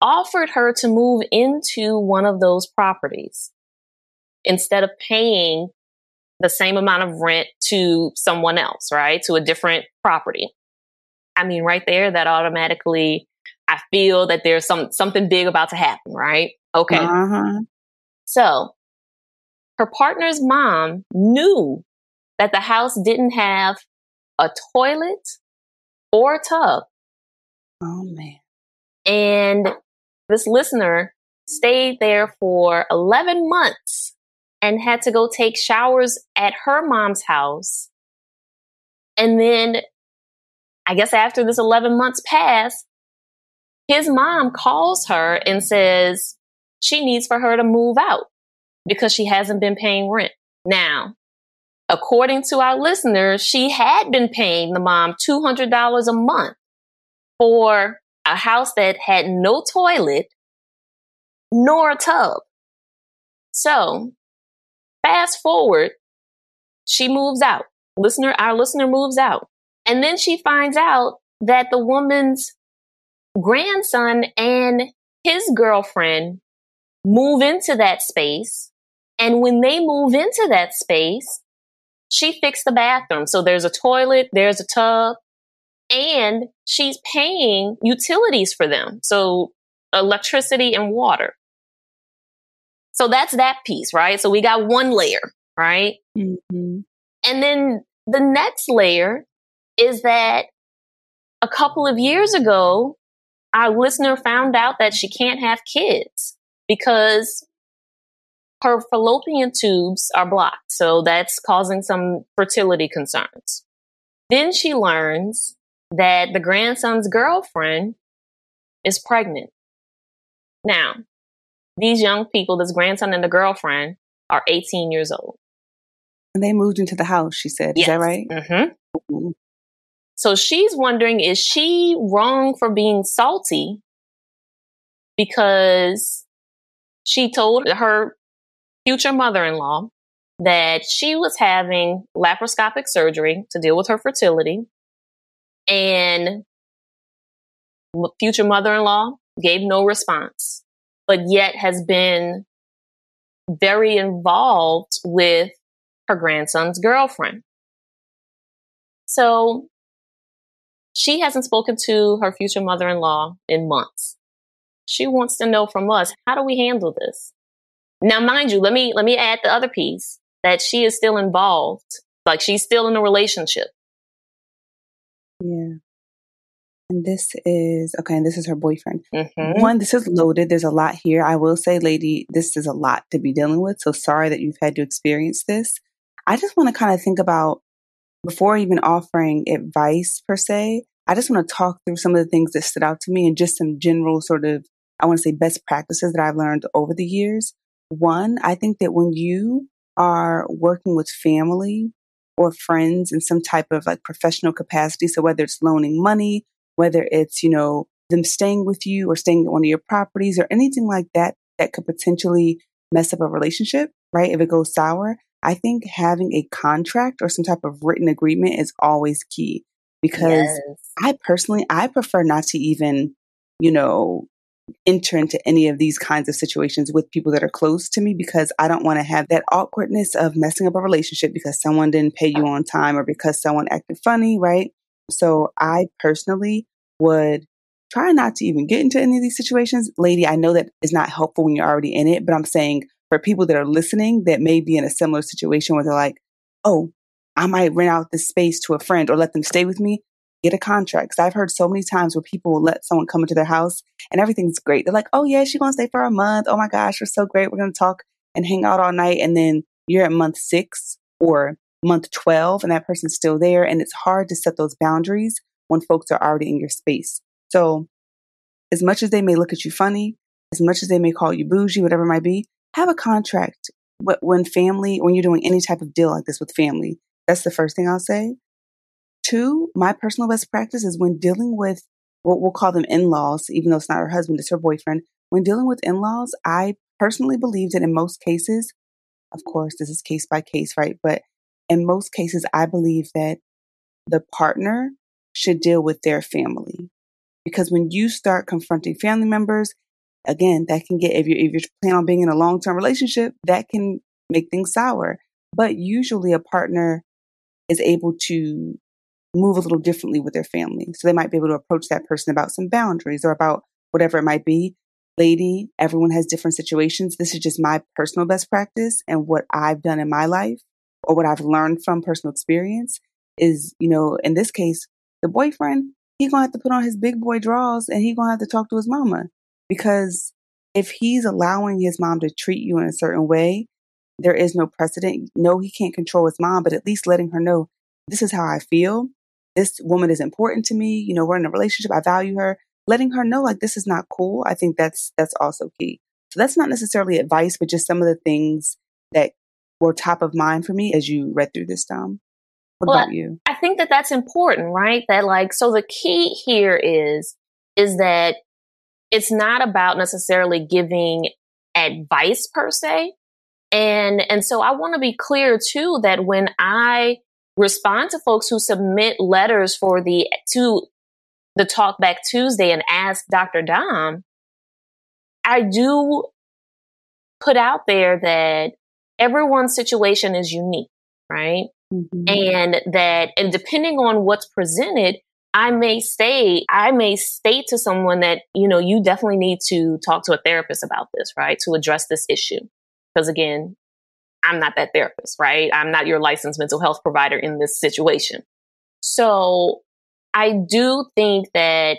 offered 0.00 0.50
her 0.50 0.72
to 0.72 0.88
move 0.88 1.22
into 1.30 1.98
one 1.98 2.24
of 2.24 2.40
those 2.40 2.66
properties 2.66 3.50
instead 4.44 4.82
of 4.82 4.90
paying 5.06 5.68
the 6.40 6.48
same 6.48 6.76
amount 6.76 7.02
of 7.02 7.20
rent 7.20 7.48
to 7.68 8.10
someone 8.14 8.56
else, 8.56 8.88
right? 8.92 9.22
To 9.24 9.34
a 9.34 9.40
different 9.40 9.84
property. 10.02 10.48
I 11.36 11.44
mean, 11.44 11.64
right 11.64 11.82
there, 11.86 12.10
that 12.10 12.26
automatically, 12.26 13.28
I 13.68 13.80
feel 13.90 14.26
that 14.28 14.42
there's 14.42 14.66
some 14.66 14.90
something 14.90 15.28
big 15.28 15.46
about 15.46 15.70
to 15.70 15.76
happen, 15.76 16.12
right? 16.12 16.52
Okay. 16.74 16.98
Uh-huh. 16.98 17.60
So, 18.24 18.74
her 19.78 19.86
partner's 19.86 20.40
mom 20.42 21.04
knew 21.12 21.82
that 22.38 22.52
the 22.52 22.60
house 22.60 22.98
didn't 23.02 23.32
have 23.32 23.76
a 24.38 24.50
toilet 24.72 25.28
or 26.12 26.36
a 26.36 26.40
tub. 26.40 26.84
Oh 27.82 28.04
man. 28.04 28.38
And 29.06 29.68
this 30.28 30.46
listener 30.46 31.14
stayed 31.46 31.98
there 32.00 32.34
for 32.38 32.86
11 32.90 33.48
months 33.48 34.14
and 34.62 34.80
had 34.80 35.02
to 35.02 35.10
go 35.10 35.28
take 35.28 35.56
showers 35.56 36.18
at 36.36 36.52
her 36.64 36.86
mom's 36.86 37.22
house. 37.22 37.88
And 39.16 39.40
then, 39.40 39.76
I 40.86 40.94
guess 40.94 41.12
after 41.12 41.44
this 41.44 41.58
11 41.58 41.96
months 41.96 42.22
pass, 42.24 42.84
his 43.88 44.08
mom 44.08 44.52
calls 44.52 45.06
her 45.08 45.34
and 45.46 45.64
says 45.64 46.36
she 46.80 47.04
needs 47.04 47.26
for 47.26 47.38
her 47.38 47.56
to 47.56 47.64
move 47.64 47.96
out 47.98 48.26
because 48.86 49.12
she 49.12 49.26
hasn't 49.26 49.60
been 49.60 49.76
paying 49.76 50.10
rent. 50.10 50.32
Now, 50.64 51.14
according 51.88 52.42
to 52.44 52.58
our 52.58 52.78
listeners, 52.78 53.42
she 53.42 53.70
had 53.70 54.10
been 54.10 54.28
paying 54.28 54.72
the 54.72 54.80
mom 54.80 55.14
$200 55.28 56.08
a 56.08 56.12
month 56.12 56.56
for 57.38 58.00
a 58.26 58.36
house 58.36 58.72
that 58.74 58.96
had 58.98 59.26
no 59.26 59.62
toilet 59.70 60.26
nor 61.52 61.90
a 61.90 61.96
tub. 61.96 62.38
So 63.52 64.12
fast 65.04 65.40
forward, 65.40 65.92
she 66.86 67.08
moves 67.08 67.42
out. 67.42 67.64
Listener, 67.96 68.34
our 68.38 68.54
listener 68.54 68.86
moves 68.86 69.18
out. 69.18 69.48
And 69.86 70.02
then 70.02 70.16
she 70.16 70.40
finds 70.42 70.76
out 70.76 71.18
that 71.40 71.68
the 71.70 71.78
woman's 71.78 72.52
grandson 73.40 74.26
and 74.36 74.82
his 75.24 75.50
girlfriend 75.54 76.40
move 77.04 77.42
into 77.42 77.74
that 77.76 78.02
space. 78.02 78.70
And 79.18 79.40
when 79.40 79.60
they 79.60 79.80
move 79.80 80.14
into 80.14 80.46
that 80.48 80.74
space, 80.74 81.40
she 82.10 82.40
fixed 82.40 82.64
the 82.64 82.72
bathroom. 82.72 83.26
So 83.26 83.42
there's 83.42 83.64
a 83.64 83.70
toilet, 83.70 84.28
there's 84.32 84.60
a 84.60 84.66
tub, 84.66 85.16
and 85.90 86.44
she's 86.66 86.98
paying 87.12 87.76
utilities 87.82 88.52
for 88.52 88.66
them. 88.66 89.00
So 89.02 89.52
electricity 89.92 90.74
and 90.74 90.92
water. 90.92 91.34
So 92.92 93.08
that's 93.08 93.36
that 93.36 93.58
piece, 93.64 93.94
right? 93.94 94.20
So 94.20 94.30
we 94.30 94.42
got 94.42 94.66
one 94.66 94.90
layer, 94.90 95.20
right? 95.56 95.96
Mm-hmm. 96.16 96.80
And 97.24 97.42
then 97.42 97.84
the 98.06 98.20
next 98.20 98.68
layer 98.68 99.24
is 99.76 100.02
that 100.02 100.46
a 101.42 101.48
couple 101.48 101.86
of 101.86 101.98
years 101.98 102.34
ago, 102.34 102.96
our 103.54 103.76
listener 103.76 104.16
found 104.16 104.54
out 104.54 104.76
that 104.78 104.94
she 104.94 105.08
can't 105.08 105.40
have 105.40 105.60
kids 105.64 106.36
because 106.70 107.44
her 108.62 108.80
fallopian 108.80 109.50
tubes 109.50 110.08
are 110.14 110.30
blocked. 110.30 110.70
So 110.70 111.02
that's 111.02 111.40
causing 111.40 111.82
some 111.82 112.24
fertility 112.36 112.88
concerns. 112.88 113.64
Then 114.28 114.52
she 114.52 114.72
learns 114.72 115.56
that 115.90 116.28
the 116.32 116.38
grandson's 116.38 117.08
girlfriend 117.08 117.96
is 118.84 119.00
pregnant. 119.00 119.50
Now, 120.64 120.94
these 121.76 122.00
young 122.00 122.26
people, 122.26 122.56
this 122.56 122.70
grandson 122.70 123.12
and 123.12 123.24
the 123.24 123.28
girlfriend, 123.28 123.96
are 124.28 124.44
18 124.46 124.92
years 124.92 125.10
old. 125.10 125.38
And 126.36 126.44
they 126.44 126.52
moved 126.52 126.78
into 126.78 126.94
the 126.94 127.02
house, 127.02 127.34
she 127.34 127.48
said. 127.48 127.72
Yes. 127.74 127.88
Is 127.88 127.92
that 127.92 127.98
right? 127.98 128.28
Mm-hmm. 128.30 129.12
Mm-hmm. 129.16 129.30
So 130.14 130.36
she's 130.36 130.76
wondering 130.76 131.18
is 131.18 131.38
she 131.38 131.96
wrong 131.98 132.54
for 132.56 132.70
being 132.70 133.02
salty 133.02 133.80
because 135.16 136.19
she 137.10 137.28
told 137.30 137.66
her 137.68 138.16
future 138.86 139.12
mother 139.12 139.44
in 139.44 139.54
law 139.54 139.88
that 140.38 140.84
she 140.84 141.16
was 141.16 141.36
having 141.38 142.04
laparoscopic 142.16 142.84
surgery 142.86 143.44
to 143.50 143.58
deal 143.58 143.76
with 143.76 143.88
her 143.88 143.98
fertility 143.98 144.60
and 145.68 146.44
future 148.20 148.44
mother 148.44 148.74
in 148.74 148.82
law 148.82 149.16
gave 149.42 149.60
no 149.60 149.84
response, 149.84 150.62
but 151.08 151.20
yet 151.26 151.56
has 151.56 151.82
been 151.82 152.46
very 153.50 153.96
involved 153.96 155.00
with 155.04 155.50
her 156.06 156.14
grandson's 156.14 156.78
girlfriend. 156.78 157.42
So 159.06 159.66
she 160.94 161.18
hasn't 161.18 161.44
spoken 161.44 161.74
to 161.86 162.18
her 162.22 162.30
future 162.32 162.60
mother 162.60 162.88
in 162.88 162.98
law 162.98 163.36
in 163.48 163.68
months. 163.68 164.16
She 164.90 165.06
wants 165.06 165.36
to 165.36 165.46
know 165.46 165.68
from 165.68 165.88
us 165.88 166.12
how 166.26 166.34
do 166.34 166.42
we 166.42 166.58
handle 166.58 166.92
this? 166.98 167.32
Now, 168.02 168.18
mind 168.18 168.50
you, 168.50 168.58
let 168.58 168.72
me 168.72 168.92
let 168.92 169.04
me 169.04 169.16
add 169.16 169.38
the 169.44 169.52
other 169.52 169.68
piece 169.68 170.18
that 170.42 170.60
she 170.60 170.84
is 170.84 170.96
still 170.96 171.16
involved, 171.16 172.00
like 172.26 172.40
she's 172.40 172.64
still 172.64 172.88
in 172.88 172.96
a 172.96 173.00
relationship. 173.00 173.68
Yeah. 175.40 175.74
And 176.90 177.04
this 177.04 177.30
is 177.44 177.94
okay, 178.00 178.16
and 178.16 178.26
this 178.26 178.36
is 178.36 178.48
her 178.48 178.56
boyfriend. 178.56 179.04
Mm-hmm. 179.14 179.60
One, 179.60 179.78
this 179.78 179.94
is 179.94 180.08
loaded. 180.08 180.48
There's 180.48 180.64
a 180.64 180.70
lot 180.70 180.96
here. 181.04 181.22
I 181.22 181.36
will 181.36 181.56
say, 181.56 181.78
lady, 181.78 182.26
this 182.30 182.56
is 182.56 182.66
a 182.66 182.72
lot 182.72 183.04
to 183.12 183.20
be 183.20 183.32
dealing 183.32 183.60
with. 183.60 183.80
So 183.80 183.92
sorry 183.92 184.28
that 184.28 184.40
you've 184.40 184.58
had 184.60 184.74
to 184.74 184.82
experience 184.82 185.44
this. 185.46 185.78
I 186.26 186.36
just 186.36 186.56
want 186.56 186.68
to 186.68 186.76
kind 186.76 186.92
of 186.92 187.00
think 187.00 187.20
about 187.20 187.60
before 188.26 188.56
even 188.56 188.80
offering 188.80 189.44
advice 189.48 190.20
per 190.26 190.36
se, 190.36 190.82
I 191.06 191.14
just 191.14 191.30
want 191.30 191.48
to 191.48 191.54
talk 191.54 191.78
through 191.84 191.96
some 191.96 192.14
of 192.14 192.22
the 192.22 192.28
things 192.28 192.52
that 192.52 192.62
stood 192.62 192.82
out 192.82 193.00
to 193.02 193.12
me 193.12 193.26
and 193.26 193.36
just 193.36 193.56
some 193.56 193.78
general 193.78 194.20
sort 194.20 194.44
of, 194.44 194.66
I 195.00 195.06
want 195.06 195.18
to 195.18 195.22
say 195.22 195.32
best 195.32 195.66
practices 195.66 196.12
that 196.12 196.22
I've 196.22 196.36
learned 196.36 196.64
over 196.74 196.94
the 196.94 197.04
years. 197.04 197.54
One, 197.88 198.38
I 198.42 198.54
think 198.54 198.78
that 198.78 198.92
when 198.92 199.12
you 199.12 199.68
are 199.96 200.46
working 200.48 200.94
with 200.94 201.08
family 201.08 201.92
or 202.36 202.52
friends 202.52 203.12
in 203.12 203.20
some 203.20 203.42
type 203.42 203.66
of 203.70 203.86
like 203.86 204.02
professional 204.02 204.52
capacity, 204.52 205.08
so 205.08 205.22
whether 205.22 205.44
it's 205.44 205.62
loaning 205.62 206.02
money, 206.02 206.44
whether 206.76 207.08
it's, 207.10 207.42
you 207.42 207.50
know, 207.50 207.86
them 208.10 208.24
staying 208.24 208.64
with 208.64 208.86
you 208.86 209.10
or 209.10 209.16
staying 209.16 209.46
at 209.46 209.52
one 209.52 209.62
of 209.62 209.68
your 209.68 209.82
properties 209.88 210.38
or 210.38 210.46
anything 210.50 210.86
like 210.86 211.06
that 211.14 211.34
that 211.58 211.72
could 211.72 211.86
potentially 211.86 212.60
mess 212.92 213.12
up 213.12 213.20
a 213.20 213.26
relationship, 213.26 213.90
right? 214.12 214.30
If 214.30 214.40
it 214.40 214.48
goes 214.48 214.74
sour, 214.74 215.18
I 215.42 215.54
think 215.54 215.86
having 215.86 216.32
a 216.34 216.46
contract 216.50 217.22
or 217.22 217.28
some 217.28 217.44
type 217.44 217.60
of 217.64 217.78
written 217.82 218.08
agreement 218.08 218.58
is 218.58 218.72
always 218.78 219.24
key 219.24 219.64
because 220.02 220.30
yes. 220.32 220.76
I 220.98 221.18
personally, 221.24 221.66
I 221.70 221.86
prefer 221.86 222.22
not 222.22 222.44
to 222.48 222.58
even, 222.58 223.14
you 223.58 223.70
know, 223.70 224.26
enter 224.86 225.16
into 225.16 225.40
any 225.46 225.68
of 225.68 225.78
these 225.78 225.98
kinds 225.98 226.28
of 226.28 226.34
situations 226.34 226.90
with 226.92 227.10
people 227.10 227.32
that 227.32 227.42
are 227.42 227.50
close 227.50 227.88
to 227.90 228.00
me 228.00 228.14
because 228.16 228.52
I 228.58 228.68
don't 228.68 228.84
want 228.84 228.98
to 228.98 229.02
have 229.04 229.28
that 229.28 229.44
awkwardness 229.50 230.14
of 230.14 230.36
messing 230.36 230.66
up 230.66 230.74
a 230.74 230.80
relationship 230.80 231.32
because 231.32 231.60
someone 231.60 231.90
didn't 231.90 232.14
pay 232.14 232.32
you 232.34 232.46
on 232.46 232.64
time 232.64 232.96
or 232.96 233.04
because 233.04 233.40
someone 233.40 233.68
acted 233.70 233.98
funny, 234.02 234.38
right? 234.38 234.70
So 235.10 235.52
I 235.58 235.86
personally 235.98 236.66
would 237.00 237.44
try 237.92 238.12
not 238.12 238.36
to 238.36 238.44
even 238.44 238.66
get 238.66 238.80
into 238.80 239.00
any 239.00 239.16
of 239.16 239.22
these 239.22 239.36
situations. 239.36 239.90
Lady, 239.98 240.26
I 240.26 240.36
know 240.36 240.52
that 240.52 240.70
is 240.82 240.92
not 240.92 241.08
helpful 241.08 241.44
when 241.44 241.56
you're 241.56 241.66
already 241.66 241.94
in 241.94 242.06
it, 242.06 242.24
but 242.24 242.34
I'm 242.34 242.44
saying 242.44 242.84
for 243.08 243.18
people 243.18 243.46
that 243.46 243.56
are 243.56 243.66
listening 243.66 244.24
that 244.26 244.40
may 244.40 244.60
be 244.60 244.76
in 244.76 244.84
a 244.84 244.90
similar 244.90 245.22
situation 245.22 245.74
where 245.74 245.84
they're 245.84 245.92
like, 245.92 246.16
oh, 246.64 246.92
I 247.36 247.46
might 247.46 247.74
rent 247.74 247.90
out 247.90 248.08
this 248.12 248.28
space 248.28 248.60
to 248.66 248.74
a 248.74 248.78
friend 248.78 249.10
or 249.10 249.16
let 249.16 249.32
them 249.32 249.42
stay 249.42 249.64
with 249.64 249.80
me 249.80 250.02
get 250.42 250.54
a 250.54 250.58
contract. 250.58 251.14
Cause 251.14 251.24
I've 251.24 251.34
heard 251.34 251.50
so 251.50 251.68
many 251.68 251.82
times 251.82 252.14
where 252.14 252.22
people 252.22 252.52
will 252.52 252.62
let 252.62 252.84
someone 252.84 253.06
come 253.06 253.22
into 253.22 253.34
their 253.34 253.44
house 253.44 253.82
and 254.10 254.20
everything's 254.20 254.58
great. 254.58 254.84
They're 254.84 254.94
like, 254.94 255.08
oh 255.12 255.24
yeah, 255.24 255.44
she's 255.44 255.58
going 255.58 255.70
to 255.70 255.74
stay 255.74 255.88
for 255.90 256.02
a 256.02 256.10
month. 256.10 256.46
Oh 256.48 256.56
my 256.56 256.68
gosh, 256.68 257.00
we're 257.00 257.06
so 257.06 257.26
great. 257.26 257.50
We're 257.50 257.58
going 257.58 257.72
to 257.72 257.78
talk 257.78 258.02
and 258.34 258.46
hang 258.46 258.64
out 258.64 258.80
all 258.80 258.92
night. 258.92 259.18
And 259.20 259.36
then 259.36 259.62
you're 259.86 260.04
at 260.04 260.12
month 260.12 260.38
six 260.38 260.98
or 261.18 261.56
month 261.84 262.10
12 262.10 262.62
and 262.62 262.72
that 262.72 262.86
person's 262.86 263.14
still 263.14 263.38
there. 263.38 263.64
And 263.64 263.80
it's 263.80 263.92
hard 263.92 264.28
to 264.28 264.36
set 264.36 264.56
those 264.56 264.74
boundaries 264.74 265.40
when 265.68 265.80
folks 265.80 266.10
are 266.10 266.22
already 266.22 266.48
in 266.48 266.58
your 266.58 266.68
space. 266.68 267.20
So 267.50 267.88
as 268.72 268.82
much 268.82 269.02
as 269.02 269.10
they 269.10 269.22
may 269.22 269.34
look 269.34 269.52
at 269.52 269.64
you 269.64 269.70
funny, 269.70 270.16
as 270.52 270.60
much 270.60 270.82
as 270.82 270.88
they 270.88 270.98
may 270.98 271.12
call 271.12 271.32
you 271.32 271.44
bougie, 271.44 271.82
whatever 271.82 272.02
it 272.02 272.08
might 272.08 272.22
be, 272.22 272.46
have 272.74 272.88
a 272.88 272.94
contract. 272.94 273.70
But 274.02 274.18
When 274.22 274.44
family, 274.44 274.98
when 274.98 275.14
you're 275.14 275.22
doing 275.22 275.44
any 275.44 275.60
type 275.60 275.82
of 275.82 275.92
deal 275.92 276.10
like 276.10 276.24
this 276.24 276.40
with 276.40 276.52
family, 276.52 276.98
that's 277.26 277.42
the 277.42 277.50
first 277.50 277.76
thing 277.76 277.88
I'll 277.88 277.98
say. 277.98 278.36
Two, 279.22 279.70
my 279.74 279.92
personal 279.92 280.28
best 280.28 280.50
practice 280.50 280.84
is 280.84 280.98
when 280.98 281.18
dealing 281.18 281.56
with 281.56 281.82
what 282.22 282.40
we'll 282.40 282.50
call 282.50 282.72
them 282.72 282.84
in 282.88 283.10
laws, 283.10 283.46
even 283.50 283.70
though 283.70 283.76
it's 283.76 283.88
not 283.88 283.98
her 283.98 284.08
husband, 284.08 284.38
it's 284.38 284.50
her 284.50 284.58
boyfriend. 284.58 285.02
When 285.30 285.42
dealing 285.42 285.66
with 285.66 285.80
in 285.82 286.00
laws, 286.00 286.34
I 286.44 286.74
personally 286.98 287.36
believe 287.36 287.70
that 287.70 287.82
in 287.82 287.94
most 287.94 288.20
cases, 288.20 288.72
of 289.32 289.44
course, 289.44 289.76
this 289.78 289.88
is 289.88 290.02
case 290.02 290.26
by 290.26 290.40
case, 290.40 290.74
right? 290.76 290.98
But 291.02 291.22
in 291.68 291.86
most 291.86 292.12
cases, 292.12 292.44
I 292.52 292.66
believe 292.66 293.10
that 293.14 293.38
the 294.06 294.22
partner 294.36 294.90
should 295.32 295.60
deal 295.60 295.82
with 295.82 296.02
their 296.02 296.20
family. 296.20 296.90
Because 297.44 297.70
when 297.70 297.90
you 297.90 298.08
start 298.08 298.46
confronting 298.46 298.96
family 298.96 299.28
members, 299.28 299.72
again, 300.26 300.66
that 300.68 300.84
can 300.86 300.98
get, 300.98 301.12
if 301.12 301.26
you're, 301.26 301.38
if 301.38 301.52
you're 301.52 301.60
planning 301.80 301.96
on 301.96 302.06
being 302.06 302.20
in 302.20 302.28
a 302.28 302.36
long 302.36 302.60
term 302.60 302.76
relationship, 302.76 303.34
that 303.46 303.68
can 303.68 304.00
make 304.30 304.48
things 304.50 304.72
sour. 304.72 305.18
But 305.54 305.76
usually 305.76 306.32
a 306.32 306.38
partner 306.38 307.04
is 307.68 307.80
able 307.80 308.14
to 308.22 308.78
move 309.34 309.56
a 309.56 309.60
little 309.60 309.78
differently 309.78 310.20
with 310.20 310.34
their 310.34 310.44
family. 310.44 310.92
So 310.94 311.06
they 311.06 311.12
might 311.12 311.30
be 311.30 311.36
able 311.36 311.48
to 311.48 311.54
approach 311.54 311.88
that 311.88 312.06
person 312.06 312.30
about 312.30 312.50
some 312.50 312.68
boundaries 312.68 313.24
or 313.24 313.30
about 313.30 313.64
whatever 313.92 314.18
it 314.18 314.24
might 314.24 314.44
be. 314.44 314.74
Lady, 315.18 315.68
everyone 315.78 316.10
has 316.10 316.26
different 316.26 316.54
situations. 316.54 317.16
This 317.16 317.34
is 317.34 317.40
just 317.40 317.60
my 317.60 317.82
personal 317.94 318.26
best 318.26 318.48
practice 318.48 319.02
and 319.06 319.26
what 319.26 319.44
I've 319.52 319.82
done 319.82 320.00
in 320.00 320.08
my 320.08 320.26
life 320.26 320.60
or 321.04 321.14
what 321.14 321.26
I've 321.26 321.40
learned 321.40 321.84
from 321.84 322.02
personal 322.02 322.32
experience 322.32 323.00
is, 323.36 323.74
you 323.78 323.88
know, 323.88 324.16
in 324.22 324.34
this 324.34 324.50
case, 324.50 324.86
the 325.22 325.28
boyfriend, 325.28 325.92
he 326.18 326.28
gonna 326.28 326.44
have 326.44 326.52
to 326.52 326.58
put 326.58 326.72
on 326.72 326.82
his 326.82 326.96
big 326.96 327.20
boy 327.20 327.38
drawers 327.38 327.88
and 327.88 328.00
he 328.02 328.14
gonna 328.14 328.30
have 328.30 328.40
to 328.40 328.46
talk 328.46 328.68
to 328.70 328.76
his 328.76 328.88
mama 328.88 329.24
because 329.68 330.32
if 330.74 330.90
he's 330.90 331.24
allowing 331.24 331.80
his 331.80 331.98
mom 331.98 332.20
to 332.20 332.30
treat 332.30 332.62
you 332.62 332.78
in 332.78 332.84
a 332.84 332.92
certain 332.92 333.26
way, 333.26 333.66
there 334.18 334.34
is 334.34 334.54
no 334.54 334.66
precedent. 334.66 335.30
No, 335.34 335.58
he 335.58 335.70
can't 335.70 335.94
control 335.94 336.26
his 336.26 336.36
mom, 336.38 336.62
but 336.62 336.72
at 336.72 336.86
least 336.86 337.06
letting 337.06 337.30
her 337.30 337.40
know 337.40 337.68
this 338.08 338.22
is 338.22 338.32
how 338.32 338.44
I 338.44 338.58
feel 338.58 339.08
this 339.60 339.78
woman 339.82 340.10
is 340.10 340.20
important 340.20 340.64
to 340.66 340.74
me. 340.74 341.04
You 341.06 341.14
know, 341.14 341.26
we're 341.26 341.36
in 341.36 341.44
a 341.44 341.50
relationship. 341.50 341.92
I 341.92 342.00
value 342.00 342.36
her. 342.38 342.58
Letting 342.86 343.10
her 343.12 343.24
know 343.24 343.42
like 343.42 343.60
this 343.60 343.76
is 343.76 343.86
not 343.86 344.06
cool. 344.08 344.42
I 344.46 344.54
think 344.54 344.76
that's 344.76 345.12
that's 345.18 345.34
also 345.38 345.70
key. 345.78 346.00
So 346.32 346.40
that's 346.40 346.56
not 346.56 346.70
necessarily 346.70 347.18
advice, 347.18 347.58
but 347.58 347.68
just 347.68 347.86
some 347.86 347.98
of 347.98 348.08
the 348.08 348.18
things 348.24 348.78
that 349.12 349.32
were 349.80 349.92
top 349.92 350.22
of 350.22 350.34
mind 350.34 350.64
for 350.64 350.72
me 350.72 350.94
as 350.94 351.08
you 351.08 351.30
read 351.34 351.52
through 351.52 351.66
this, 351.66 351.84
Dom. 351.84 352.20
What 352.78 352.88
well, 352.88 352.98
about 352.98 353.12
you? 353.12 353.38
I 353.46 353.54
think 353.54 353.78
that 353.78 353.88
that's 353.90 354.10
important, 354.10 354.72
right? 354.72 355.04
That 355.08 355.24
like, 355.24 355.52
so 355.52 355.72
the 355.72 355.82
key 355.82 356.28
here 356.46 356.76
is, 356.76 357.36
is 357.76 357.98
that 357.98 358.36
it's 359.10 359.30
not 359.30 359.66
about 359.66 359.98
necessarily 359.98 360.64
giving 360.64 361.28
advice 361.74 362.48
per 362.52 362.70
se. 362.70 363.12
And, 363.72 364.22
and 364.30 364.44
so 364.44 364.62
I 364.62 364.72
want 364.72 364.94
to 364.94 365.00
be 365.00 365.14
clear 365.14 365.58
too 365.58 366.00
that 366.02 366.24
when 366.24 366.48
I 366.58 367.18
respond 367.60 368.10
to 368.10 368.18
folks 368.18 368.48
who 368.48 368.58
submit 368.58 369.20
letters 369.20 369.76
for 369.76 370.02
the 370.02 370.26
to 370.52 370.86
the 371.56 371.66
Talk 371.66 371.98
Back 371.98 372.18
Tuesday 372.28 372.72
and 372.72 372.82
ask 372.88 373.24
Dr. 373.30 373.60
Dom, 373.60 374.24
I 375.44 375.62
do 375.62 376.24
put 377.40 377.56
out 377.56 377.80
there 377.86 378.18
that 378.20 378.72
everyone's 379.18 379.74
situation 379.74 380.34
is 380.34 380.50
unique, 380.50 380.88
right? 381.28 381.66
Mm-hmm. 381.92 382.24
And 382.28 382.80
that, 382.92 383.30
and 383.36 383.52
depending 383.52 383.98
on 383.98 384.24
what's 384.24 384.46
presented, 384.46 385.16
I 385.52 385.72
may 385.72 386.00
say, 386.00 386.64
I 386.70 386.92
may 386.92 387.16
state 387.16 387.66
to 387.68 387.78
someone 387.78 388.20
that, 388.20 388.42
you 388.54 388.68
know, 388.68 388.78
you 388.78 389.02
definitely 389.02 389.38
need 389.38 389.58
to 389.66 389.98
talk 390.06 390.24
to 390.26 390.32
a 390.32 390.40
therapist 390.42 390.84
about 390.84 391.08
this, 391.14 391.32
right? 391.36 391.58
To 391.64 391.72
address 391.72 392.06
this 392.06 392.24
issue. 392.28 392.60
Because 393.14 393.28
again, 393.28 393.76
I'm 394.42 394.58
not 394.58 394.74
that 394.76 394.90
therapist, 394.94 395.36
right? 395.38 395.70
I'm 395.72 395.90
not 395.90 396.06
your 396.06 396.20
licensed 396.20 396.58
mental 396.58 396.80
health 396.80 397.02
provider 397.02 397.36
in 397.36 397.58
this 397.58 397.78
situation. 397.78 398.42
So 399.02 399.80
I 400.34 400.52
do 400.68 401.06
think 401.16 401.48
that 401.54 401.98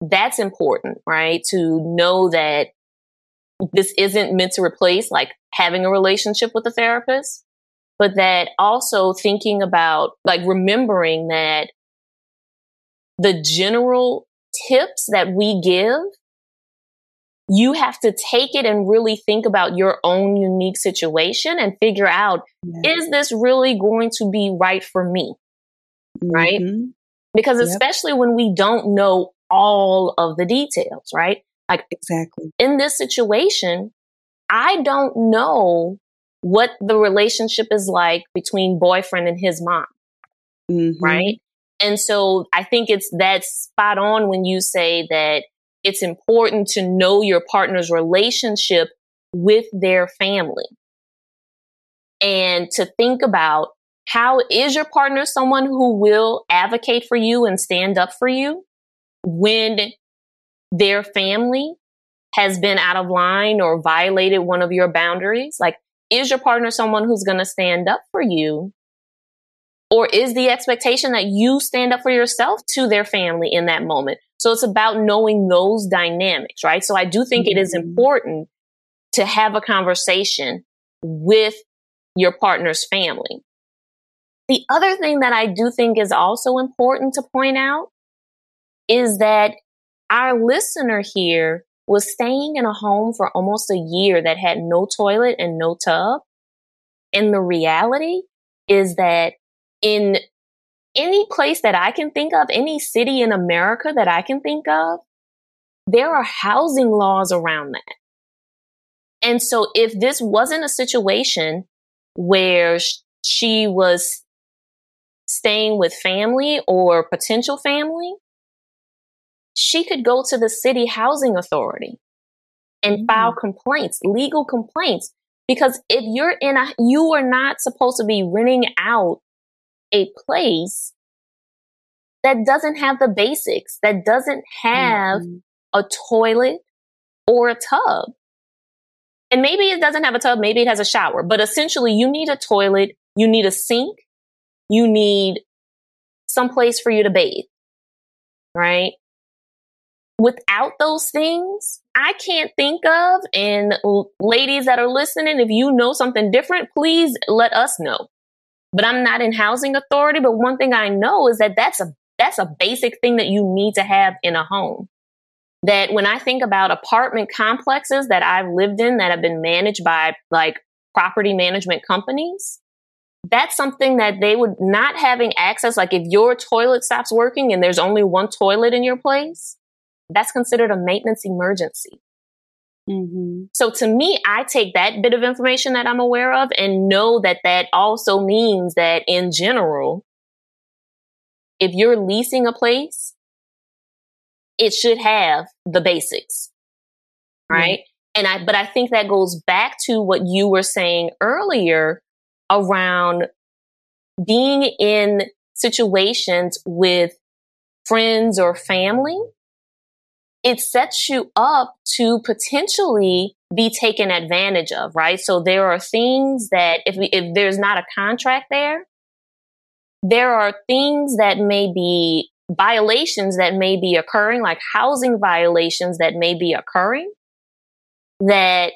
that's 0.00 0.38
important, 0.38 0.98
right? 1.06 1.42
To 1.50 1.80
know 1.96 2.30
that 2.30 2.68
this 3.72 3.92
isn't 3.98 4.36
meant 4.36 4.52
to 4.52 4.62
replace 4.62 5.10
like 5.10 5.32
having 5.52 5.84
a 5.84 5.90
relationship 5.90 6.52
with 6.54 6.66
a 6.66 6.70
therapist, 6.70 7.44
but 7.98 8.14
that 8.14 8.50
also 8.58 9.12
thinking 9.12 9.62
about 9.62 10.12
like 10.24 10.40
remembering 10.44 11.28
that 11.28 11.70
the 13.18 13.42
general 13.42 14.28
tips 14.68 15.08
that 15.10 15.32
we 15.32 15.60
give 15.60 16.00
you 17.48 17.72
have 17.72 17.98
to 18.00 18.12
take 18.12 18.54
it 18.54 18.66
and 18.66 18.88
really 18.88 19.16
think 19.16 19.46
about 19.46 19.76
your 19.76 19.98
own 20.04 20.36
unique 20.36 20.76
situation 20.76 21.58
and 21.58 21.76
figure 21.80 22.06
out 22.06 22.42
is 22.84 23.10
this 23.10 23.32
really 23.32 23.78
going 23.78 24.10
to 24.18 24.30
be 24.30 24.54
right 24.58 24.84
for 24.84 25.08
me? 25.08 25.34
Mm-hmm. 26.22 26.30
Right? 26.30 26.60
Because 27.34 27.58
yep. 27.58 27.68
especially 27.68 28.12
when 28.12 28.34
we 28.34 28.52
don't 28.54 28.94
know 28.94 29.32
all 29.50 30.14
of 30.18 30.36
the 30.36 30.44
details, 30.44 31.10
right? 31.14 31.38
Like 31.68 31.84
exactly. 31.90 32.52
In 32.58 32.76
this 32.76 32.98
situation, 32.98 33.92
I 34.50 34.82
don't 34.82 35.30
know 35.30 35.98
what 36.40 36.70
the 36.80 36.96
relationship 36.96 37.68
is 37.70 37.88
like 37.88 38.24
between 38.34 38.78
boyfriend 38.78 39.28
and 39.28 39.38
his 39.38 39.62
mom. 39.62 39.86
Mm-hmm. 40.70 41.02
Right? 41.02 41.40
And 41.80 41.98
so 41.98 42.46
I 42.52 42.64
think 42.64 42.90
it's 42.90 43.08
that 43.18 43.44
spot 43.44 43.98
on 43.98 44.28
when 44.28 44.44
you 44.44 44.60
say 44.60 45.06
that 45.10 45.44
it's 45.84 46.02
important 46.02 46.68
to 46.68 46.82
know 46.82 47.22
your 47.22 47.42
partner's 47.50 47.90
relationship 47.90 48.88
with 49.32 49.66
their 49.72 50.08
family 50.08 50.64
and 52.20 52.70
to 52.72 52.86
think 52.96 53.22
about 53.22 53.68
how 54.08 54.40
is 54.50 54.74
your 54.74 54.86
partner 54.86 55.26
someone 55.26 55.66
who 55.66 55.98
will 55.98 56.44
advocate 56.50 57.04
for 57.06 57.16
you 57.16 57.44
and 57.44 57.60
stand 57.60 57.98
up 57.98 58.10
for 58.18 58.26
you 58.26 58.64
when 59.24 59.92
their 60.72 61.02
family 61.02 61.74
has 62.34 62.58
been 62.58 62.78
out 62.78 62.96
of 62.96 63.08
line 63.08 63.60
or 63.60 63.82
violated 63.82 64.40
one 64.40 64.62
of 64.62 64.72
your 64.72 64.90
boundaries? 64.90 65.56
Like, 65.60 65.76
is 66.10 66.30
your 66.30 66.38
partner 66.38 66.70
someone 66.70 67.04
who's 67.04 67.24
going 67.24 67.38
to 67.38 67.44
stand 67.44 67.88
up 67.88 68.02
for 68.10 68.22
you? 68.22 68.72
Or 69.90 70.06
is 70.06 70.34
the 70.34 70.48
expectation 70.48 71.12
that 71.12 71.26
you 71.26 71.60
stand 71.60 71.92
up 71.92 72.00
for 72.02 72.10
yourself 72.10 72.60
to 72.72 72.88
their 72.88 73.04
family 73.04 73.50
in 73.52 73.66
that 73.66 73.82
moment? 73.82 74.18
So 74.38 74.52
it's 74.52 74.62
about 74.62 75.00
knowing 75.00 75.48
those 75.48 75.86
dynamics, 75.86 76.64
right? 76.64 76.82
So 76.82 76.96
I 76.96 77.04
do 77.04 77.24
think 77.24 77.46
mm-hmm. 77.46 77.58
it 77.58 77.60
is 77.60 77.74
mm-hmm. 77.74 77.88
important 77.88 78.48
to 79.12 79.24
have 79.24 79.54
a 79.54 79.60
conversation 79.60 80.64
with 81.02 81.54
your 82.14 82.32
partner's 82.32 82.86
family. 82.86 83.42
The 84.48 84.64
other 84.70 84.96
thing 84.96 85.20
that 85.20 85.32
I 85.32 85.46
do 85.46 85.70
think 85.74 85.98
is 85.98 86.12
also 86.12 86.58
important 86.58 87.14
to 87.14 87.22
point 87.32 87.58
out 87.58 87.88
is 88.88 89.18
that 89.18 89.54
our 90.10 90.42
listener 90.42 91.02
here 91.14 91.64
was 91.86 92.10
staying 92.10 92.56
in 92.56 92.64
a 92.64 92.72
home 92.72 93.12
for 93.14 93.30
almost 93.36 93.70
a 93.70 93.76
year 93.76 94.22
that 94.22 94.38
had 94.38 94.58
no 94.58 94.86
toilet 94.86 95.36
and 95.38 95.58
no 95.58 95.76
tub. 95.82 96.20
And 97.12 97.32
the 97.32 97.40
reality 97.40 98.22
is 98.68 98.96
that 98.96 99.34
in 99.82 100.18
any 100.96 101.26
place 101.30 101.60
that 101.62 101.74
I 101.74 101.90
can 101.90 102.10
think 102.10 102.34
of, 102.34 102.48
any 102.50 102.78
city 102.78 103.20
in 103.20 103.32
America 103.32 103.92
that 103.94 104.08
I 104.08 104.22
can 104.22 104.40
think 104.40 104.66
of, 104.68 105.00
there 105.86 106.14
are 106.14 106.24
housing 106.24 106.90
laws 106.90 107.32
around 107.32 107.72
that. 107.72 107.94
And 109.22 109.42
so 109.42 109.68
if 109.74 109.98
this 109.98 110.20
wasn't 110.20 110.64
a 110.64 110.68
situation 110.68 111.64
where 112.14 112.78
she 113.24 113.66
was 113.66 114.22
staying 115.26 115.78
with 115.78 115.92
family 115.92 116.60
or 116.66 117.04
potential 117.04 117.56
family, 117.56 118.14
she 119.54 119.84
could 119.84 120.04
go 120.04 120.24
to 120.28 120.38
the 120.38 120.48
city 120.48 120.86
housing 120.86 121.36
authority 121.36 121.98
and 122.82 122.98
mm-hmm. 122.98 123.06
file 123.06 123.32
complaints, 123.32 123.98
legal 124.04 124.44
complaints. 124.44 125.12
Because 125.46 125.80
if 125.88 126.04
you're 126.06 126.36
in 126.40 126.56
a, 126.56 126.74
you 126.78 127.12
are 127.14 127.28
not 127.28 127.60
supposed 127.60 127.96
to 127.96 128.04
be 128.04 128.22
renting 128.22 128.66
out 128.78 129.20
a 129.92 130.10
place 130.26 130.92
that 132.22 132.44
doesn't 132.44 132.76
have 132.76 132.98
the 132.98 133.08
basics, 133.08 133.78
that 133.82 134.04
doesn't 134.04 134.44
have 134.62 135.22
mm-hmm. 135.22 135.38
a 135.72 135.84
toilet 136.08 136.58
or 137.26 137.48
a 137.48 137.54
tub. 137.54 138.10
And 139.30 139.42
maybe 139.42 139.64
it 139.64 139.80
doesn't 139.80 140.04
have 140.04 140.14
a 140.14 140.18
tub, 140.18 140.38
maybe 140.38 140.62
it 140.62 140.68
has 140.68 140.80
a 140.80 140.84
shower, 140.84 141.22
but 141.22 141.40
essentially 141.40 141.92
you 141.92 142.10
need 142.10 142.28
a 142.28 142.36
toilet, 142.36 142.96
you 143.14 143.28
need 143.28 143.44
a 143.44 143.50
sink, 143.50 143.98
you 144.70 144.88
need 144.88 145.40
some 146.26 146.48
place 146.48 146.80
for 146.80 146.90
you 146.90 147.02
to 147.02 147.10
bathe, 147.10 147.44
right? 148.54 148.92
without 150.18 150.72
those 150.78 151.10
things, 151.10 151.80
I 151.94 152.12
can't 152.14 152.50
think 152.56 152.84
of. 152.84 153.20
And 153.32 153.78
ladies 154.20 154.66
that 154.66 154.78
are 154.78 154.88
listening, 154.88 155.40
if 155.40 155.48
you 155.48 155.72
know 155.72 155.92
something 155.92 156.30
different, 156.30 156.68
please 156.76 157.14
let 157.28 157.52
us 157.52 157.78
know. 157.78 158.08
But 158.72 158.84
I'm 158.84 159.02
not 159.02 159.20
in 159.20 159.32
housing 159.32 159.76
authority. 159.76 160.20
But 160.20 160.32
one 160.32 160.56
thing 160.56 160.72
I 160.72 160.88
know 160.88 161.28
is 161.28 161.38
that 161.38 161.54
that's 161.56 161.80
a 161.80 161.94
that's 162.18 162.38
a 162.38 162.50
basic 162.58 162.98
thing 163.00 163.16
that 163.16 163.28
you 163.28 163.42
need 163.44 163.74
to 163.74 163.82
have 163.82 164.14
in 164.22 164.36
a 164.36 164.44
home. 164.44 164.88
That 165.62 165.92
when 165.92 166.06
I 166.06 166.18
think 166.18 166.42
about 166.42 166.70
apartment 166.70 167.30
complexes 167.34 168.08
that 168.08 168.22
I've 168.22 168.52
lived 168.52 168.80
in 168.80 168.98
that 168.98 169.10
have 169.10 169.22
been 169.22 169.40
managed 169.40 169.82
by 169.84 170.14
like 170.30 170.60
property 170.94 171.34
management 171.34 171.82
companies, 171.86 172.60
that's 173.28 173.56
something 173.56 173.96
that 173.96 174.20
they 174.20 174.36
would 174.36 174.54
not 174.60 174.96
having 174.96 175.32
access. 175.36 175.76
Like 175.76 175.92
if 175.92 176.02
your 176.06 176.34
toilet 176.34 176.84
stops 176.84 177.12
working 177.12 177.52
and 177.52 177.62
there's 177.62 177.78
only 177.78 178.02
one 178.02 178.28
toilet 178.28 178.72
in 178.74 178.84
your 178.84 178.96
place, 178.96 179.56
that's 180.10 180.32
considered 180.32 180.70
a 180.70 180.76
maintenance 180.76 181.24
emergency. 181.24 182.00
Mm-hmm. 182.88 183.44
So 183.52 183.70
to 183.70 183.86
me, 183.86 184.18
I 184.26 184.44
take 184.44 184.74
that 184.74 185.02
bit 185.02 185.12
of 185.12 185.22
information 185.22 185.74
that 185.74 185.86
I'm 185.86 186.00
aware 186.00 186.32
of 186.32 186.50
and 186.56 186.88
know 186.88 187.20
that 187.20 187.38
that 187.44 187.66
also 187.72 188.24
means 188.24 188.74
that 188.74 189.02
in 189.06 189.30
general, 189.30 190.04
if 191.60 191.72
you're 191.74 191.98
leasing 191.98 192.46
a 192.46 192.52
place, 192.52 193.14
it 194.56 194.72
should 194.72 194.98
have 194.98 195.46
the 195.66 195.80
basics. 195.80 196.50
Right. 197.50 197.80
Mm-hmm. 197.80 198.20
And 198.20 198.26
I, 198.26 198.44
but 198.44 198.54
I 198.54 198.66
think 198.66 198.90
that 198.90 199.08
goes 199.08 199.40
back 199.46 199.76
to 199.84 200.00
what 200.00 200.22
you 200.26 200.48
were 200.48 200.62
saying 200.62 201.10
earlier 201.20 202.00
around 202.50 203.26
being 204.24 204.62
in 204.62 205.22
situations 205.54 206.58
with 206.66 207.12
friends 207.86 208.38
or 208.38 208.54
family 208.54 209.18
it 210.42 210.60
sets 210.60 211.08
you 211.08 211.30
up 211.34 211.74
to 211.96 212.20
potentially 212.20 213.34
be 213.54 213.70
taken 213.70 214.10
advantage 214.10 214.72
of, 214.72 214.94
right? 214.94 215.18
So 215.18 215.42
there 215.42 215.70
are 215.70 215.80
things 215.80 216.50
that 216.50 216.80
if 216.86 216.96
we, 216.96 217.06
if 217.06 217.34
there's 217.34 217.58
not 217.58 217.78
a 217.78 217.84
contract 217.94 218.46
there, 218.50 218.86
there 220.02 220.34
are 220.34 220.54
things 220.66 221.16
that 221.16 221.38
may 221.38 221.72
be 221.72 222.30
violations 222.50 223.36
that 223.36 223.54
may 223.54 223.78
be 223.78 223.96
occurring, 223.96 224.42
like 224.42 224.60
housing 224.72 225.18
violations 225.18 225.98
that 225.98 226.14
may 226.14 226.34
be 226.34 226.52
occurring 226.52 227.10
that 228.20 228.72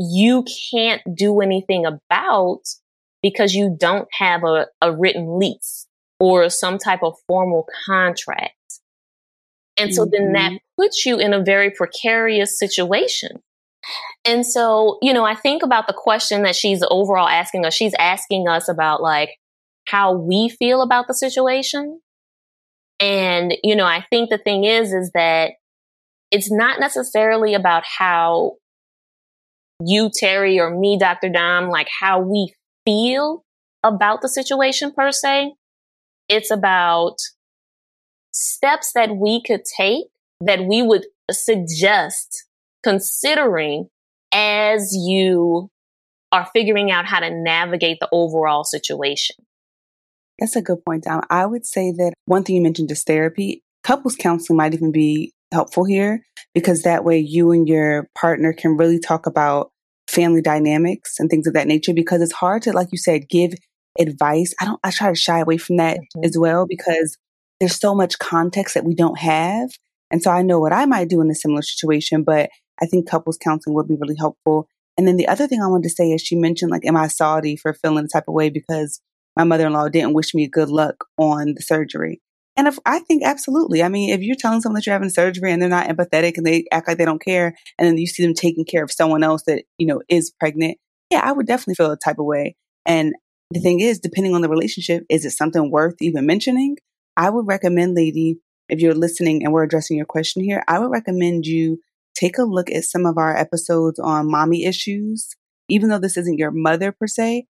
you 0.00 0.44
can't 0.70 1.02
do 1.14 1.40
anything 1.40 1.84
about 1.86 2.62
because 3.22 3.54
you 3.54 3.76
don't 3.78 4.08
have 4.12 4.44
a, 4.44 4.66
a 4.80 4.92
written 4.92 5.38
lease 5.38 5.86
or 6.20 6.48
some 6.50 6.78
type 6.78 7.02
of 7.02 7.14
formal 7.26 7.66
contract. 7.86 8.52
And 9.78 9.94
so 9.94 10.02
mm-hmm. 10.02 10.10
then 10.10 10.32
that 10.32 10.52
mm-hmm. 10.52 10.82
puts 10.82 11.06
you 11.06 11.18
in 11.18 11.32
a 11.32 11.42
very 11.42 11.70
precarious 11.70 12.58
situation. 12.58 13.42
And 14.24 14.44
so, 14.44 14.98
you 15.00 15.12
know, 15.12 15.24
I 15.24 15.34
think 15.34 15.62
about 15.62 15.86
the 15.86 15.94
question 15.94 16.42
that 16.42 16.56
she's 16.56 16.82
overall 16.90 17.28
asking 17.28 17.64
us. 17.64 17.74
She's 17.74 17.94
asking 17.98 18.48
us 18.48 18.68
about 18.68 19.02
like 19.02 19.30
how 19.86 20.12
we 20.12 20.48
feel 20.48 20.82
about 20.82 21.06
the 21.06 21.14
situation. 21.14 22.00
And, 23.00 23.54
you 23.62 23.76
know, 23.76 23.86
I 23.86 24.04
think 24.10 24.28
the 24.28 24.38
thing 24.38 24.64
is, 24.64 24.92
is 24.92 25.12
that 25.14 25.52
it's 26.30 26.50
not 26.50 26.80
necessarily 26.80 27.54
about 27.54 27.84
how 27.86 28.56
you, 29.82 30.10
Terri, 30.10 30.58
or 30.58 30.76
me, 30.76 30.98
Dr. 30.98 31.28
Dom, 31.28 31.68
like 31.68 31.88
how 32.00 32.20
we 32.20 32.52
feel 32.84 33.44
about 33.82 34.20
the 34.20 34.28
situation 34.28 34.92
per 34.92 35.12
se. 35.12 35.54
It's 36.28 36.50
about 36.50 37.14
steps 38.32 38.92
that 38.94 39.16
we 39.16 39.42
could 39.42 39.62
take 39.64 40.06
that 40.40 40.64
we 40.64 40.82
would 40.82 41.06
suggest 41.30 42.44
considering 42.82 43.88
as 44.32 44.94
you 44.94 45.70
are 46.32 46.48
figuring 46.52 46.90
out 46.90 47.06
how 47.06 47.20
to 47.20 47.30
navigate 47.30 47.98
the 48.00 48.08
overall 48.12 48.64
situation? 48.64 49.36
That's 50.38 50.56
a 50.56 50.62
good 50.62 50.84
point, 50.84 51.04
Dom. 51.04 51.22
I 51.30 51.46
would 51.46 51.66
say 51.66 51.90
that 51.92 52.12
one 52.26 52.44
thing 52.44 52.56
you 52.56 52.62
mentioned 52.62 52.90
is 52.90 53.02
therapy. 53.02 53.62
Couples 53.82 54.16
counseling 54.16 54.56
might 54.56 54.74
even 54.74 54.92
be 54.92 55.32
helpful 55.52 55.84
here 55.84 56.22
because 56.54 56.82
that 56.82 57.04
way 57.04 57.18
you 57.18 57.52
and 57.52 57.66
your 57.66 58.08
partner 58.14 58.52
can 58.52 58.76
really 58.76 59.00
talk 59.00 59.26
about 59.26 59.70
family 60.08 60.42
dynamics 60.42 61.16
and 61.18 61.28
things 61.28 61.46
of 61.46 61.54
that 61.54 61.66
nature 61.66 61.92
because 61.92 62.22
it's 62.22 62.32
hard 62.32 62.62
to, 62.62 62.72
like 62.72 62.88
you 62.92 62.98
said, 62.98 63.28
give 63.28 63.54
advice. 63.98 64.54
I 64.60 64.66
don't, 64.66 64.80
I 64.84 64.90
try 64.90 65.08
to 65.08 65.14
shy 65.14 65.40
away 65.40 65.58
from 65.58 65.78
that 65.78 65.96
mm-hmm. 65.96 66.24
as 66.24 66.36
well 66.38 66.66
because 66.66 67.16
there's 67.60 67.78
so 67.78 67.94
much 67.94 68.18
context 68.18 68.74
that 68.74 68.84
we 68.84 68.94
don't 68.94 69.18
have. 69.18 69.70
And 70.10 70.22
so 70.22 70.30
I 70.30 70.42
know 70.42 70.58
what 70.58 70.72
I 70.72 70.86
might 70.86 71.08
do 71.08 71.20
in 71.20 71.30
a 71.30 71.34
similar 71.34 71.62
situation, 71.62 72.22
but 72.22 72.50
I 72.80 72.86
think 72.86 73.08
couples 73.08 73.36
counseling 73.36 73.74
would 73.74 73.88
be 73.88 73.96
really 74.00 74.16
helpful. 74.18 74.68
And 74.96 75.06
then 75.06 75.16
the 75.16 75.28
other 75.28 75.46
thing 75.46 75.62
I 75.62 75.66
wanted 75.66 75.84
to 75.84 75.94
say 75.94 76.10
is 76.10 76.20
she 76.20 76.36
mentioned 76.36 76.70
like, 76.70 76.86
am 76.86 76.96
I 76.96 77.08
salty 77.08 77.56
for 77.56 77.74
feeling 77.74 78.04
the 78.04 78.10
type 78.12 78.24
of 78.28 78.34
way 78.34 78.50
because 78.50 79.00
my 79.36 79.44
mother-in-law 79.44 79.88
didn't 79.88 80.14
wish 80.14 80.34
me 80.34 80.48
good 80.48 80.68
luck 80.68 81.04
on 81.16 81.54
the 81.54 81.62
surgery. 81.62 82.20
And 82.56 82.66
if, 82.66 82.76
I 82.84 82.98
think 82.98 83.22
absolutely. 83.24 83.84
I 83.84 83.88
mean, 83.88 84.10
if 84.10 84.20
you're 84.20 84.34
telling 84.34 84.60
someone 84.60 84.74
that 84.74 84.84
you're 84.84 84.94
having 84.94 85.10
surgery 85.10 85.52
and 85.52 85.62
they're 85.62 85.68
not 85.68 85.86
empathetic 85.86 86.36
and 86.36 86.44
they 86.44 86.64
act 86.72 86.88
like 86.88 86.98
they 86.98 87.04
don't 87.04 87.22
care, 87.22 87.54
and 87.78 87.86
then 87.86 87.96
you 87.96 88.08
see 88.08 88.24
them 88.24 88.34
taking 88.34 88.64
care 88.64 88.82
of 88.82 88.90
someone 88.90 89.22
else 89.22 89.44
that, 89.46 89.62
you 89.78 89.86
know, 89.86 90.02
is 90.08 90.32
pregnant, 90.40 90.76
yeah, 91.12 91.20
I 91.22 91.30
would 91.30 91.46
definitely 91.46 91.76
feel 91.76 91.92
a 91.92 91.96
type 91.96 92.18
of 92.18 92.26
way. 92.26 92.56
And 92.84 93.14
the 93.52 93.60
thing 93.60 93.78
is, 93.78 94.00
depending 94.00 94.34
on 94.34 94.42
the 94.42 94.48
relationship, 94.48 95.04
is 95.08 95.24
it 95.24 95.30
something 95.30 95.70
worth 95.70 95.94
even 96.00 96.26
mentioning? 96.26 96.76
I 97.18 97.30
would 97.30 97.48
recommend, 97.48 97.96
lady, 97.96 98.38
if 98.68 98.80
you're 98.80 98.94
listening 98.94 99.44
and 99.44 99.52
we're 99.52 99.64
addressing 99.64 99.96
your 99.96 100.06
question 100.06 100.42
here, 100.44 100.62
I 100.68 100.78
would 100.78 100.90
recommend 100.90 101.46
you 101.46 101.80
take 102.14 102.38
a 102.38 102.44
look 102.44 102.70
at 102.70 102.84
some 102.84 103.06
of 103.06 103.18
our 103.18 103.36
episodes 103.36 103.98
on 103.98 104.30
mommy 104.30 104.64
issues. 104.64 105.28
Even 105.68 105.88
though 105.88 105.98
this 105.98 106.16
isn't 106.16 106.38
your 106.38 106.52
mother 106.52 106.92
per 106.92 107.08
se, 107.08 107.46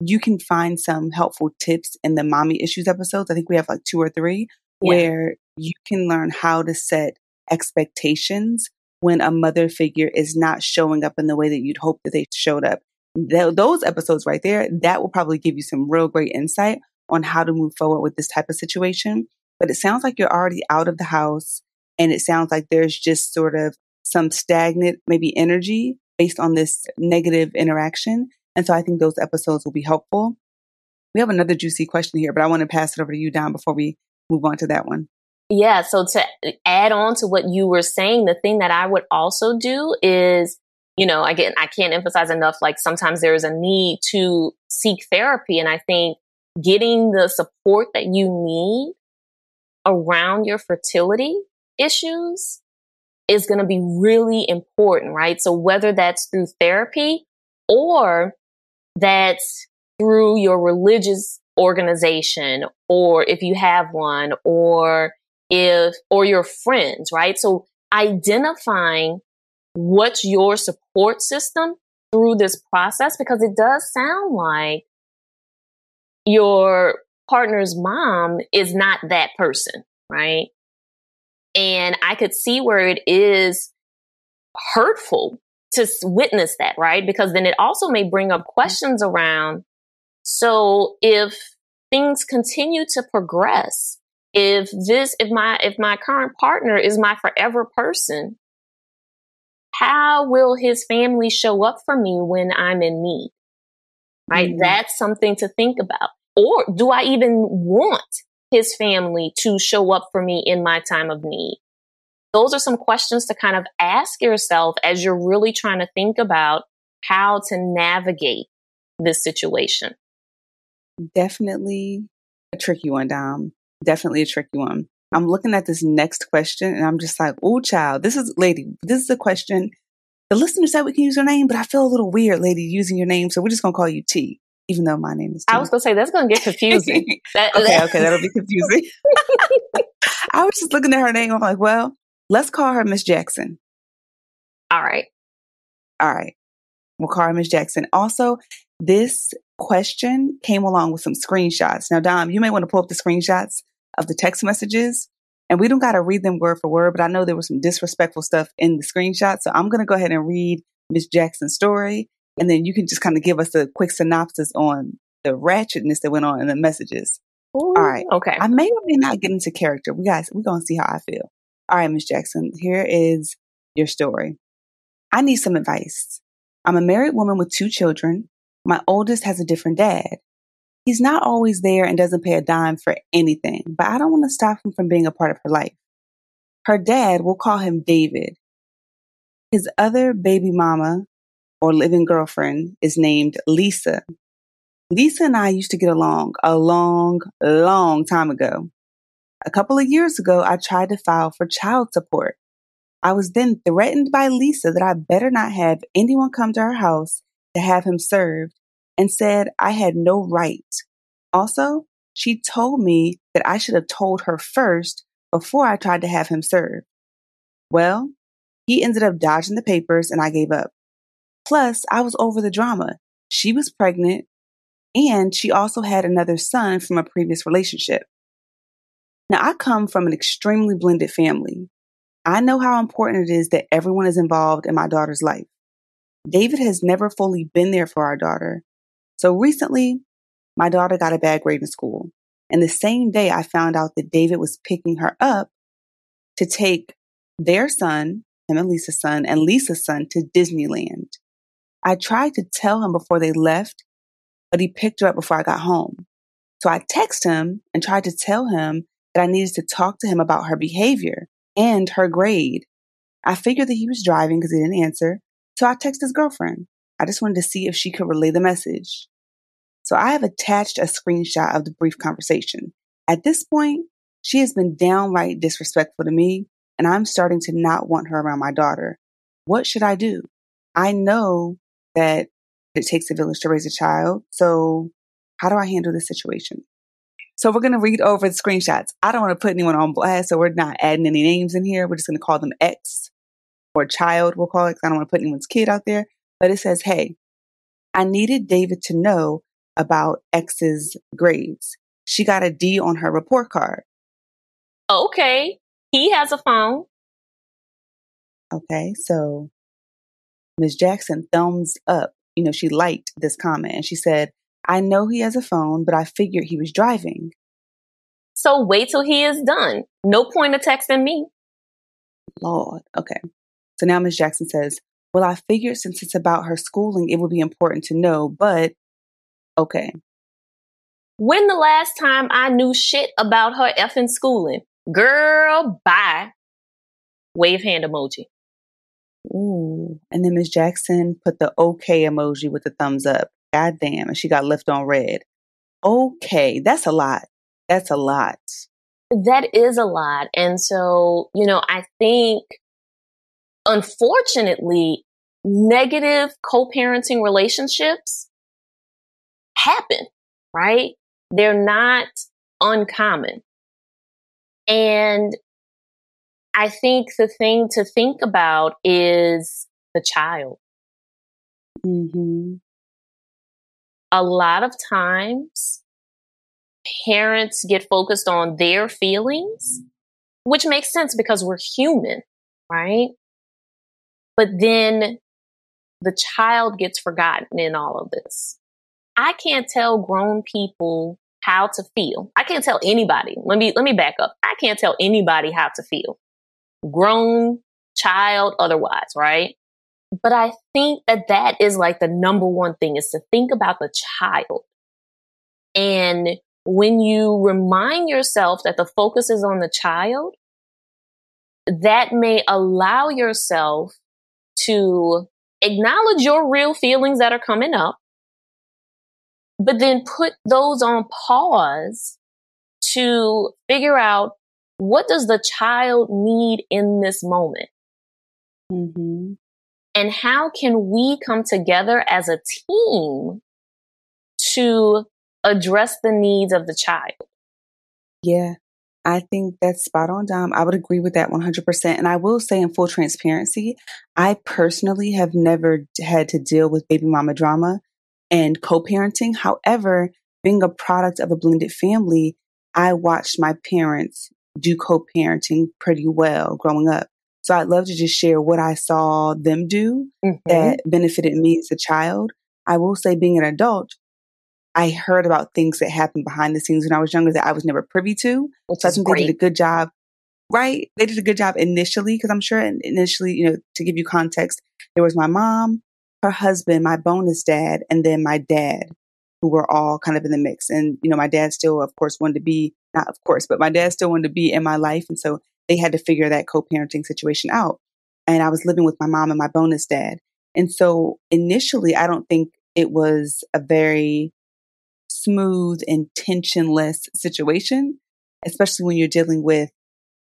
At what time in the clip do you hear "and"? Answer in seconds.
21.98-22.12, 28.56-28.66, 45.58-45.68, 81.54-81.96, 126.74-126.84, 155.48-155.58, 160.12-160.24, 162.40-162.48, 181.84-181.98, 195.24-195.36, 208.98-209.10, 220.10-220.20, 224.94-225.34, 242.48-242.62, 248.56-248.66, 249.26-249.40, 257.72-257.82, 261.56-261.88, 276.78-276.86, 313.74-313.84, 340.10-340.24, 344.08-344.16, 350.34-350.60, 364.66-365.36, 405.74-406.28, 429.94-430.10, 441.86-442.06, 448.30-448.60, 477.88-478.04, 480.70-480.98, 485.08-485.18, 488.26-488.42, 489.30-489.38, 490.54-490.72, 495.86-496.06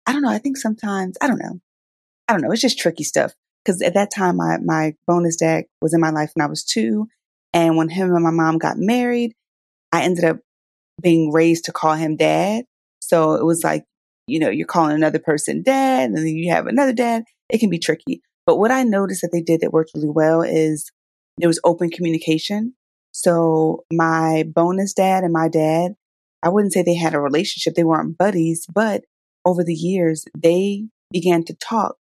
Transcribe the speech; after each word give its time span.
I 0.07 0.13
don't 0.13 0.23
know, 0.23 0.31
I 0.31 0.39
think 0.39 0.57
sometimes, 0.57 1.17
I 1.21 1.27
don't 1.27 1.39
know. 1.39 1.61
I 2.29 2.33
don't 2.33 2.43
know. 2.43 2.53
It's 2.53 2.63
just 2.63 2.79
tricky 2.79 3.05
stuff 3.05 3.35
because 3.65 3.83
at 3.83 3.95
that 3.95 4.11
time 4.15 4.37
my 4.37 4.59
my 4.59 4.95
bonus 5.07 5.37
dad 5.37 5.65
was 5.81 5.95
in 5.95 6.01
my 6.01 6.11
life 6.11 6.31
when 6.35 6.45
I 6.45 6.49
was 6.49 6.65
two, 6.65 7.09
and 7.55 7.77
when 7.77 7.89
him 7.89 8.13
and 8.15 8.25
my 8.25 8.31
mom 8.31 8.59
got 8.59 8.77
married, 8.77 9.33
I 9.93 10.03
ended 10.03 10.25
up 10.25 10.39
being 11.01 11.33
raised 11.33 11.65
to 11.65 11.73
call 11.73 11.95
him 11.95 12.17
dad. 12.17 12.65
So 13.01 13.35
it 13.35 13.45
was 13.45 13.63
like, 13.65 13.85
you 14.27 14.41
know, 14.41 14.51
you're 14.51 14.67
calling 14.67 14.95
another 14.95 15.19
person 15.19 15.63
dad, 15.63 16.11
and 16.11 16.19
then 16.19 16.27
you 16.27 16.53
have 16.53 16.67
another 16.67 16.93
dad. 16.93 17.25
It 17.49 17.59
can 17.59 17.71
be 17.71 17.79
tricky. 17.79 18.21
But 18.47 18.59
what 18.59 18.71
I 18.71 18.83
noticed 18.83 19.23
that 19.23 19.31
they 19.33 19.41
did 19.41 19.61
that 19.61 19.73
worked 19.73 19.93
really 19.95 20.11
well 20.11 20.43
is 20.43 20.91
there 21.39 21.49
was 21.49 21.61
open 21.65 21.91
communication. 21.91 22.75
So 23.13 23.85
my 23.93 24.45
bonus 24.55 24.93
dad 24.93 25.25
and 25.25 25.33
my 25.33 25.49
dad, 25.49 25.93
I 26.43 26.49
wouldn't 26.49 26.73
say 26.73 26.83
they 26.83 26.95
had 26.95 27.15
a 27.15 27.21
relationship. 27.21 27.75
They 27.75 27.85
weren't 27.85 28.19
buddies, 28.19 28.67
but 28.73 29.05
over 29.45 29.63
the 29.63 29.75
years, 29.75 30.25
they 30.37 30.89
began 31.13 31.45
to 31.45 31.55
talk 31.55 31.97